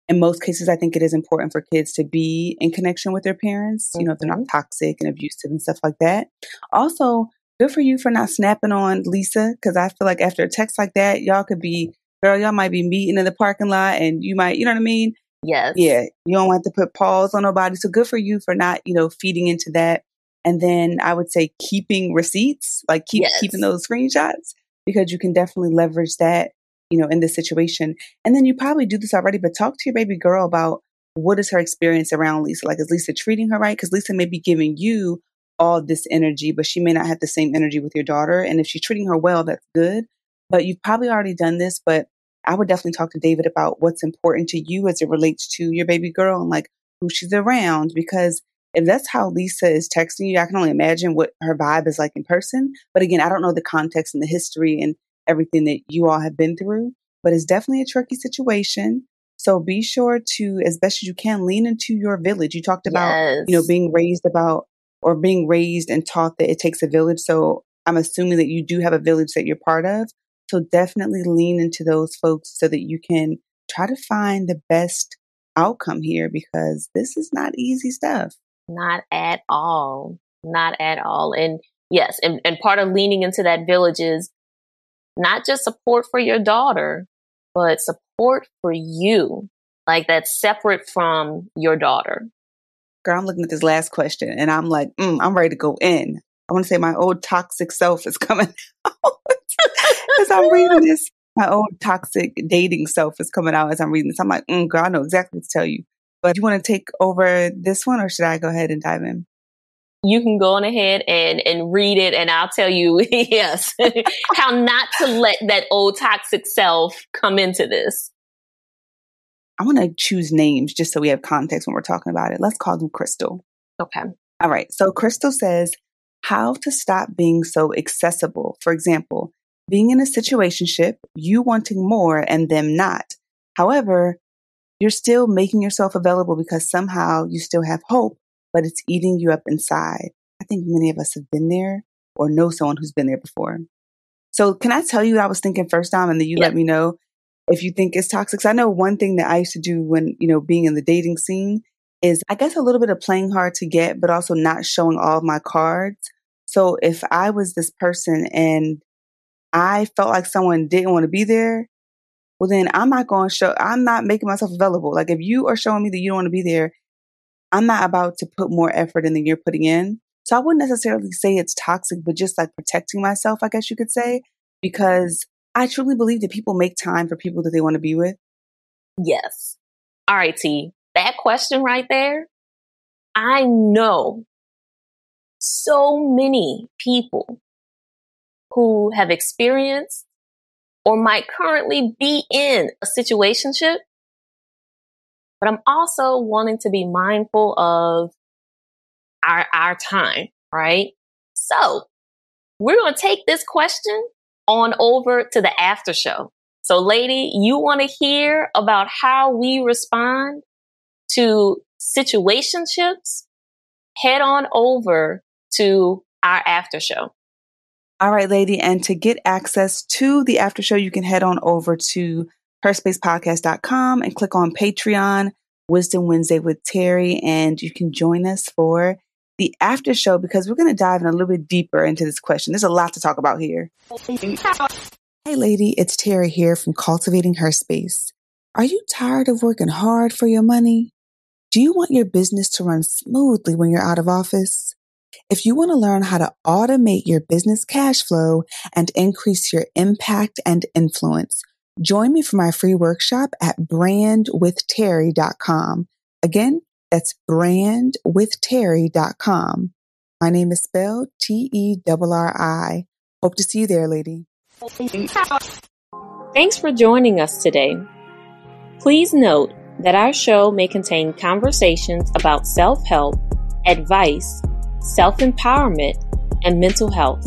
in 0.08 0.18
most 0.18 0.42
cases, 0.42 0.68
I 0.68 0.76
think 0.76 0.96
it 0.96 1.02
is 1.02 1.12
important 1.12 1.52
for 1.52 1.64
kids 1.72 1.92
to 1.92 2.04
be 2.04 2.56
in 2.60 2.70
connection 2.70 3.12
with 3.12 3.22
their 3.22 3.34
parents. 3.34 3.90
Mm-hmm. 3.90 4.00
You 4.00 4.06
know, 4.06 4.12
if 4.12 4.18
they're 4.18 4.28
not 4.28 4.38
mm-hmm. 4.38 4.58
toxic 4.58 4.96
and 5.00 5.08
abusive 5.08 5.50
and 5.50 5.62
stuff 5.62 5.78
like 5.82 5.96
that. 6.00 6.28
Also, 6.72 7.26
good 7.60 7.70
for 7.70 7.80
you 7.80 7.98
for 7.98 8.10
not 8.10 8.30
snapping 8.30 8.72
on 8.72 9.02
Lisa, 9.04 9.52
because 9.54 9.76
I 9.76 9.88
feel 9.88 10.06
like 10.06 10.20
after 10.20 10.42
a 10.42 10.48
text 10.48 10.78
like 10.78 10.94
that, 10.94 11.22
y'all 11.22 11.44
could 11.44 11.60
be, 11.60 11.92
girl, 12.22 12.38
y'all 12.38 12.52
might 12.52 12.70
be 12.70 12.88
meeting 12.88 13.18
in 13.18 13.24
the 13.24 13.32
parking 13.32 13.68
lot, 13.68 14.00
and 14.00 14.24
you 14.24 14.34
might, 14.34 14.56
you 14.56 14.64
know 14.64 14.70
what 14.70 14.78
I 14.78 14.82
mean? 14.82 15.14
Yes. 15.42 15.74
Yeah. 15.76 16.04
You 16.26 16.36
don't 16.36 16.48
want 16.48 16.64
to 16.64 16.72
put 16.74 16.94
pause 16.94 17.32
on 17.34 17.42
nobody. 17.42 17.76
So 17.76 17.88
good 17.88 18.06
for 18.06 18.18
you 18.18 18.40
for 18.44 18.54
not, 18.54 18.80
you 18.84 18.94
know, 18.94 19.08
feeding 19.08 19.46
into 19.46 19.70
that. 19.72 20.02
And 20.44 20.60
then 20.60 20.98
I 21.02 21.14
would 21.14 21.30
say 21.30 21.52
keeping 21.58 22.14
receipts, 22.14 22.82
like 22.88 23.06
keep 23.06 23.22
yes. 23.22 23.40
keeping 23.40 23.60
those 23.60 23.86
screenshots 23.86 24.54
because 24.84 25.12
you 25.12 25.18
can 25.18 25.32
definitely 25.32 25.74
leverage 25.74 26.16
that, 26.18 26.52
you 26.90 26.98
know, 26.98 27.08
in 27.08 27.20
this 27.20 27.34
situation. 27.34 27.94
And 28.24 28.34
then 28.34 28.44
you 28.44 28.54
probably 28.54 28.86
do 28.86 28.98
this 28.98 29.14
already, 29.14 29.38
but 29.38 29.52
talk 29.56 29.74
to 29.74 29.82
your 29.86 29.94
baby 29.94 30.16
girl 30.16 30.44
about 30.44 30.82
what 31.14 31.38
is 31.38 31.50
her 31.50 31.58
experience 31.58 32.12
around 32.12 32.42
Lisa? 32.42 32.66
Like, 32.66 32.78
is 32.78 32.90
Lisa 32.90 33.12
treating 33.12 33.50
her 33.50 33.58
right? 33.58 33.76
Because 33.76 33.92
Lisa 33.92 34.14
may 34.14 34.26
be 34.26 34.38
giving 34.38 34.76
you 34.76 35.20
all 35.58 35.82
this 35.82 36.06
energy, 36.10 36.52
but 36.52 36.66
she 36.66 36.80
may 36.80 36.92
not 36.92 37.06
have 37.06 37.20
the 37.20 37.26
same 37.26 37.54
energy 37.54 37.80
with 37.80 37.92
your 37.94 38.04
daughter. 38.04 38.40
And 38.42 38.60
if 38.60 38.66
she's 38.66 38.82
treating 38.82 39.06
her 39.06 39.16
well, 39.16 39.44
that's 39.44 39.66
good. 39.74 40.04
But 40.48 40.64
you've 40.64 40.82
probably 40.82 41.08
already 41.08 41.34
done 41.34 41.58
this, 41.58 41.80
but 41.84 42.06
I 42.46 42.54
would 42.54 42.68
definitely 42.68 42.92
talk 42.92 43.10
to 43.12 43.20
David 43.20 43.46
about 43.46 43.80
what's 43.80 44.02
important 44.02 44.48
to 44.50 44.58
you 44.58 44.88
as 44.88 45.02
it 45.02 45.08
relates 45.08 45.46
to 45.56 45.70
your 45.72 45.86
baby 45.86 46.10
girl 46.10 46.40
and 46.40 46.50
like 46.50 46.68
who 47.00 47.10
she's 47.10 47.32
around. 47.32 47.92
Because 47.94 48.42
if 48.74 48.86
that's 48.86 49.08
how 49.08 49.30
Lisa 49.30 49.70
is 49.70 49.88
texting 49.88 50.30
you, 50.30 50.38
I 50.38 50.46
can 50.46 50.56
only 50.56 50.70
imagine 50.70 51.14
what 51.14 51.30
her 51.42 51.56
vibe 51.56 51.86
is 51.86 51.98
like 51.98 52.12
in 52.16 52.24
person. 52.24 52.72
But 52.94 53.02
again, 53.02 53.20
I 53.20 53.28
don't 53.28 53.42
know 53.42 53.52
the 53.52 53.60
context 53.60 54.14
and 54.14 54.22
the 54.22 54.26
history 54.26 54.80
and 54.80 54.96
everything 55.30 55.64
that 55.64 55.80
you 55.88 56.08
all 56.08 56.20
have 56.20 56.36
been 56.36 56.56
through, 56.56 56.92
but 57.22 57.32
it's 57.32 57.44
definitely 57.44 57.82
a 57.82 57.86
tricky 57.86 58.16
situation. 58.16 59.06
So 59.36 59.58
be 59.58 59.82
sure 59.82 60.20
to, 60.36 60.60
as 60.66 60.78
best 60.78 61.02
as 61.02 61.04
you 61.04 61.14
can, 61.14 61.46
lean 61.46 61.66
into 61.66 61.94
your 61.94 62.20
village. 62.20 62.54
You 62.54 62.62
talked 62.62 62.86
about, 62.86 63.08
yes. 63.08 63.44
you 63.48 63.56
know, 63.56 63.66
being 63.66 63.90
raised 63.92 64.26
about 64.26 64.66
or 65.00 65.16
being 65.16 65.48
raised 65.48 65.88
and 65.88 66.06
taught 66.06 66.36
that 66.38 66.50
it 66.50 66.58
takes 66.58 66.82
a 66.82 66.88
village. 66.88 67.20
So 67.20 67.64
I'm 67.86 67.96
assuming 67.96 68.36
that 68.36 68.48
you 68.48 68.64
do 68.64 68.80
have 68.80 68.92
a 68.92 68.98
village 68.98 69.30
that 69.34 69.46
you're 69.46 69.56
part 69.56 69.86
of. 69.86 70.10
So 70.50 70.60
definitely 70.70 71.22
lean 71.24 71.60
into 71.60 71.84
those 71.84 72.16
folks 72.16 72.52
so 72.58 72.68
that 72.68 72.80
you 72.80 72.98
can 72.98 73.38
try 73.70 73.86
to 73.86 73.96
find 73.96 74.48
the 74.48 74.60
best 74.68 75.16
outcome 75.56 76.02
here 76.02 76.28
because 76.28 76.90
this 76.94 77.16
is 77.16 77.30
not 77.32 77.52
easy 77.56 77.90
stuff. 77.90 78.34
Not 78.68 79.04
at 79.10 79.40
all. 79.48 80.18
Not 80.44 80.74
at 80.80 80.98
all. 80.98 81.32
And 81.32 81.60
yes, 81.90 82.18
and, 82.22 82.40
and 82.44 82.58
part 82.60 82.78
of 82.78 82.90
leaning 82.90 83.22
into 83.22 83.42
that 83.42 83.60
village 83.66 84.00
is 84.00 84.30
not 85.16 85.44
just 85.46 85.64
support 85.64 86.06
for 86.10 86.20
your 86.20 86.38
daughter, 86.38 87.06
but 87.54 87.80
support 87.80 88.48
for 88.62 88.72
you. 88.72 89.48
Like 89.86 90.06
that's 90.06 90.38
separate 90.40 90.88
from 90.88 91.48
your 91.56 91.76
daughter. 91.76 92.28
Girl, 93.04 93.18
I'm 93.18 93.26
looking 93.26 93.44
at 93.44 93.50
this 93.50 93.62
last 93.62 93.90
question 93.90 94.28
and 94.28 94.50
I'm 94.50 94.68
like, 94.68 94.90
mm, 94.98 95.18
I'm 95.20 95.34
ready 95.34 95.50
to 95.50 95.56
go 95.56 95.76
in. 95.80 96.20
I 96.48 96.52
want 96.52 96.64
to 96.64 96.68
say 96.68 96.78
my 96.78 96.94
old 96.94 97.22
toxic 97.22 97.72
self 97.72 98.06
is 98.06 98.18
coming 98.18 98.52
out 98.84 99.14
as 100.20 100.30
I'm 100.30 100.52
reading 100.52 100.80
this. 100.86 101.10
My 101.36 101.48
old 101.48 101.80
toxic 101.80 102.34
dating 102.46 102.88
self 102.88 103.20
is 103.20 103.30
coming 103.30 103.54
out 103.54 103.72
as 103.72 103.80
I'm 103.80 103.90
reading 103.90 104.10
this. 104.10 104.20
I'm 104.20 104.28
like, 104.28 104.46
mm, 104.46 104.68
girl, 104.68 104.84
I 104.84 104.88
know 104.88 105.02
exactly 105.02 105.38
what 105.38 105.44
to 105.44 105.50
tell 105.50 105.66
you. 105.66 105.84
But 106.22 106.34
do 106.34 106.40
you 106.40 106.42
want 106.42 106.62
to 106.62 106.72
take 106.72 106.88
over 107.00 107.50
this 107.56 107.86
one 107.86 108.00
or 108.00 108.08
should 108.08 108.26
I 108.26 108.38
go 108.38 108.48
ahead 108.48 108.70
and 108.70 108.82
dive 108.82 109.02
in? 109.02 109.26
You 110.02 110.22
can 110.22 110.38
go 110.38 110.54
on 110.54 110.64
ahead 110.64 111.02
and, 111.06 111.40
and 111.46 111.72
read 111.72 111.98
it 111.98 112.14
and 112.14 112.30
I'll 112.30 112.48
tell 112.48 112.70
you, 112.70 113.06
yes, 113.10 113.74
how 114.34 114.50
not 114.50 114.88
to 114.98 115.06
let 115.06 115.36
that 115.46 115.64
old 115.70 115.98
toxic 115.98 116.46
self 116.46 117.04
come 117.12 117.38
into 117.38 117.66
this. 117.66 118.10
I 119.58 119.64
want 119.64 119.76
to 119.78 119.92
choose 119.94 120.32
names 120.32 120.72
just 120.72 120.92
so 120.92 121.00
we 121.00 121.08
have 121.08 121.20
context 121.20 121.66
when 121.66 121.74
we're 121.74 121.82
talking 121.82 122.10
about 122.10 122.32
it. 122.32 122.40
Let's 122.40 122.56
call 122.56 122.78
them 122.78 122.88
Crystal. 122.88 123.44
Okay. 123.78 124.00
All 124.40 124.48
right. 124.48 124.72
So 124.72 124.90
Crystal 124.90 125.30
says, 125.30 125.72
how 126.22 126.54
to 126.54 126.70
stop 126.70 127.10
being 127.16 127.44
so 127.44 127.74
accessible. 127.74 128.56
For 128.60 128.72
example, 128.72 129.32
being 129.68 129.90
in 129.90 130.00
a 130.00 130.04
situationship, 130.04 130.96
you 131.14 131.42
wanting 131.42 131.86
more 131.86 132.24
and 132.26 132.48
them 132.48 132.76
not. 132.76 133.14
However, 133.54 134.18
you're 134.78 134.90
still 134.90 135.26
making 135.26 135.62
yourself 135.62 135.94
available 135.94 136.36
because 136.36 136.68
somehow 136.70 137.26
you 137.28 137.38
still 137.38 137.62
have 137.62 137.80
hope, 137.88 138.18
but 138.52 138.64
it's 138.64 138.82
eating 138.88 139.18
you 139.18 139.30
up 139.32 139.42
inside. 139.46 140.10
I 140.40 140.44
think 140.44 140.64
many 140.66 140.90
of 140.90 140.98
us 140.98 141.14
have 141.14 141.30
been 141.30 141.48
there 141.48 141.84
or 142.16 142.30
know 142.30 142.50
someone 142.50 142.76
who's 142.78 142.92
been 142.92 143.06
there 143.06 143.20
before. 143.20 143.58
So 144.32 144.54
can 144.54 144.72
I 144.72 144.82
tell 144.82 145.04
you 145.04 145.16
what 145.16 145.24
I 145.24 145.28
was 145.28 145.40
thinking 145.40 145.68
first 145.68 145.90
time 145.90 146.10
and 146.10 146.20
then 146.20 146.28
you 146.28 146.36
yeah. 146.38 146.46
let 146.46 146.54
me 146.54 146.64
know 146.64 146.94
if 147.48 147.62
you 147.62 147.72
think 147.72 147.96
it's 147.96 148.08
toxic? 148.08 148.44
I 148.46 148.52
know 148.52 148.68
one 148.68 148.96
thing 148.96 149.16
that 149.16 149.30
I 149.30 149.38
used 149.38 149.52
to 149.52 149.60
do 149.60 149.82
when, 149.82 150.16
you 150.18 150.28
know, 150.28 150.40
being 150.40 150.64
in 150.64 150.74
the 150.74 150.82
dating 150.82 151.16
scene 151.16 151.62
is 152.02 152.22
I 152.28 152.34
guess 152.34 152.56
a 152.56 152.62
little 152.62 152.80
bit 152.80 152.90
of 152.90 153.00
playing 153.00 153.30
hard 153.30 153.54
to 153.54 153.66
get, 153.66 154.00
but 154.00 154.10
also 154.10 154.34
not 154.34 154.64
showing 154.64 154.98
all 154.98 155.18
of 155.18 155.24
my 155.24 155.38
cards. 155.44 155.98
So 156.46 156.76
if 156.82 157.04
I 157.10 157.30
was 157.30 157.54
this 157.54 157.70
person 157.70 158.26
and 158.32 158.82
I 159.52 159.86
felt 159.96 160.08
like 160.08 160.26
someone 160.26 160.68
didn't 160.68 160.92
want 160.92 161.04
to 161.04 161.08
be 161.08 161.24
there, 161.24 161.68
well, 162.38 162.48
then 162.48 162.68
I'm 162.72 162.88
not 162.88 163.06
going 163.06 163.28
to 163.28 163.34
show, 163.34 163.54
I'm 163.58 163.84
not 163.84 164.04
making 164.04 164.28
myself 164.28 164.50
available. 164.52 164.94
Like 164.94 165.10
if 165.10 165.20
you 165.20 165.46
are 165.48 165.56
showing 165.56 165.82
me 165.82 165.90
that 165.90 165.98
you 165.98 166.10
don't 166.10 166.16
want 166.16 166.26
to 166.26 166.30
be 166.30 166.42
there, 166.42 166.72
I'm 167.52 167.66
not 167.66 167.84
about 167.84 168.18
to 168.18 168.26
put 168.36 168.50
more 168.50 168.74
effort 168.74 169.04
in 169.04 169.14
than 169.14 169.26
you're 169.26 169.36
putting 169.36 169.64
in. 169.64 170.00
So 170.24 170.36
I 170.36 170.40
wouldn't 170.40 170.60
necessarily 170.60 171.10
say 171.10 171.36
it's 171.36 171.54
toxic, 171.54 172.00
but 172.04 172.16
just 172.16 172.38
like 172.38 172.54
protecting 172.54 173.02
myself, 173.02 173.40
I 173.42 173.48
guess 173.48 173.70
you 173.70 173.76
could 173.76 173.90
say, 173.90 174.22
because 174.62 175.26
I 175.54 175.66
truly 175.66 175.96
believe 175.96 176.20
that 176.20 176.30
people 176.30 176.54
make 176.54 176.76
time 176.76 177.08
for 177.08 177.16
people 177.16 177.42
that 177.42 177.50
they 177.50 177.60
want 177.60 177.74
to 177.74 177.80
be 177.80 177.94
with. 177.94 178.16
Yes. 179.02 179.56
All 180.06 180.16
right, 180.16 180.36
T. 180.36 180.72
That 180.94 181.16
question 181.16 181.62
right 181.62 181.86
there, 181.88 182.26
I 183.14 183.44
know 183.44 184.24
so 185.38 185.98
many 185.98 186.68
people 186.78 187.40
who 188.52 188.90
have 188.94 189.10
experienced 189.10 190.04
or 190.84 190.96
might 190.96 191.28
currently 191.28 191.94
be 191.98 192.24
in 192.30 192.70
a 192.82 192.86
situationship. 192.86 193.76
But 195.40 195.48
I'm 195.48 195.58
also 195.66 196.18
wanting 196.18 196.58
to 196.58 196.70
be 196.70 196.86
mindful 196.86 197.54
of 197.58 198.12
our, 199.26 199.46
our 199.52 199.74
time, 199.76 200.28
right? 200.52 200.88
So 201.34 201.84
we're 202.58 202.76
going 202.76 202.94
to 202.94 203.00
take 203.00 203.26
this 203.26 203.42
question 203.46 204.06
on 204.46 204.74
over 204.78 205.24
to 205.32 205.40
the 205.40 205.58
after 205.60 205.92
show. 205.92 206.30
So 206.62 206.78
lady, 206.78 207.30
you 207.34 207.58
want 207.58 207.80
to 207.80 207.86
hear 207.86 208.50
about 208.54 208.88
how 208.88 209.34
we 209.34 209.60
respond 209.60 210.42
to 211.12 211.62
situationships? 211.80 213.24
Head 213.96 214.20
on 214.20 214.46
over 214.52 215.22
to 215.54 216.04
our 216.22 216.42
after 216.46 216.80
show. 216.80 217.12
All 217.98 218.10
right, 218.12 218.28
lady. 218.28 218.58
And 218.58 218.82
to 218.84 218.94
get 218.94 219.18
access 219.24 219.82
to 219.84 220.24
the 220.24 220.38
after 220.38 220.62
show, 220.62 220.76
you 220.76 220.90
can 220.90 221.02
head 221.02 221.22
on 221.22 221.38
over 221.42 221.76
to 221.76 222.28
herspacepodcast.com 222.64 224.02
and 224.02 224.14
click 224.14 224.34
on 224.34 224.52
Patreon, 224.52 225.32
Wisdom 225.68 226.06
Wednesday 226.06 226.38
with 226.38 226.62
Terri, 226.64 227.20
and 227.22 227.60
you 227.60 227.72
can 227.72 227.92
join 227.92 228.26
us 228.26 228.48
for 228.48 228.98
the 229.38 229.54
after 229.60 229.94
show 229.94 230.18
because 230.18 230.48
we're 230.48 230.54
going 230.54 230.68
to 230.68 230.74
dive 230.74 231.00
in 231.00 231.06
a 231.06 231.12
little 231.12 231.26
bit 231.26 231.48
deeper 231.48 231.84
into 231.84 232.04
this 232.04 232.20
question. 232.20 232.52
There's 232.52 232.62
a 232.62 232.68
lot 232.68 232.92
to 232.94 233.00
talk 233.00 233.16
about 233.16 233.40
here. 233.40 233.70
Hey, 235.24 235.36
lady, 235.36 235.74
it's 235.78 235.96
Terri 235.96 236.28
here 236.28 236.56
from 236.56 236.74
Cultivating 236.74 237.34
Her 237.34 237.52
Space. 237.52 238.12
Are 238.54 238.64
you 238.64 238.82
tired 238.90 239.28
of 239.28 239.42
working 239.42 239.68
hard 239.68 240.12
for 240.12 240.26
your 240.26 240.42
money? 240.42 240.90
Do 241.52 241.60
you 241.60 241.72
want 241.72 241.90
your 241.90 242.04
business 242.04 242.48
to 242.50 242.64
run 242.64 242.82
smoothly 242.82 243.54
when 243.54 243.70
you're 243.70 243.80
out 243.80 243.98
of 243.98 244.08
office? 244.08 244.74
If 245.28 245.46
you 245.46 245.54
want 245.54 245.70
to 245.70 245.76
learn 245.76 246.02
how 246.02 246.18
to 246.18 246.32
automate 246.46 247.02
your 247.06 247.20
business 247.20 247.64
cash 247.64 248.02
flow 248.02 248.44
and 248.74 248.90
increase 248.94 249.52
your 249.52 249.66
impact 249.74 250.40
and 250.44 250.66
influence, 250.74 251.42
join 251.80 252.12
me 252.12 252.20
for 252.22 252.36
my 252.36 252.50
free 252.50 252.74
workshop 252.74 253.30
at 253.40 253.56
brandwithterri.com. 253.58 255.88
Again, 256.22 256.60
that's 256.90 257.14
brandwithterri.com. 257.28 259.72
My 260.20 260.28
name 260.28 260.52
is 260.52 260.60
spelled 260.60 261.08
T-E-R-R-I. 261.18 262.84
Hope 263.22 263.34
to 263.36 263.42
see 263.42 263.60
you 263.60 263.66
there, 263.66 263.88
lady. 263.88 264.26
Thanks 266.34 266.58
for 266.58 266.70
joining 266.72 267.18
us 267.20 267.42
today. 267.42 267.78
Please 268.78 269.14
note 269.14 269.54
that 269.78 269.94
our 269.94 270.12
show 270.12 270.50
may 270.50 270.68
contain 270.68 271.14
conversations 271.14 272.10
about 272.14 272.46
self-help, 272.46 273.14
advice, 273.66 274.42
self 274.80 275.16
empowerment, 275.18 275.94
and 276.44 276.60
mental 276.60 276.90
health, 276.90 277.26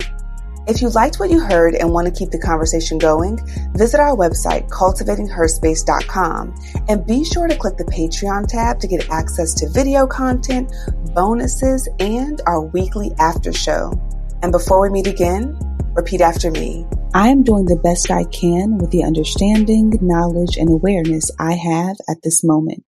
If 0.67 0.81
you 0.81 0.89
liked 0.89 1.19
what 1.19 1.31
you 1.31 1.39
heard 1.39 1.75
and 1.75 1.91
want 1.91 2.07
to 2.07 2.13
keep 2.13 2.29
the 2.29 2.39
conversation 2.39 2.97
going, 2.97 3.39
visit 3.73 3.99
our 3.99 4.15
website, 4.15 4.69
cultivatingherspace.com, 4.69 6.55
and 6.87 7.05
be 7.05 7.23
sure 7.25 7.47
to 7.47 7.55
click 7.57 7.77
the 7.77 7.85
Patreon 7.85 8.47
tab 8.47 8.79
to 8.79 8.87
get 8.87 9.09
access 9.09 9.53
to 9.55 9.69
video 9.69 10.05
content, 10.05 10.71
bonuses, 11.15 11.89
and 11.99 12.41
our 12.45 12.61
weekly 12.61 13.11
after 13.19 13.51
show. 13.51 13.91
And 14.43 14.51
before 14.51 14.81
we 14.81 14.89
meet 14.89 15.07
again, 15.07 15.57
repeat 15.93 16.21
after 16.21 16.51
me. 16.51 16.85
I 17.13 17.29
am 17.29 17.43
doing 17.43 17.65
the 17.65 17.81
best 17.83 18.09
I 18.11 18.23
can 18.25 18.77
with 18.77 18.91
the 18.91 19.03
understanding, 19.03 19.97
knowledge, 19.99 20.57
and 20.57 20.69
awareness 20.69 21.29
I 21.39 21.53
have 21.53 21.97
at 22.07 22.21
this 22.23 22.43
moment. 22.43 22.85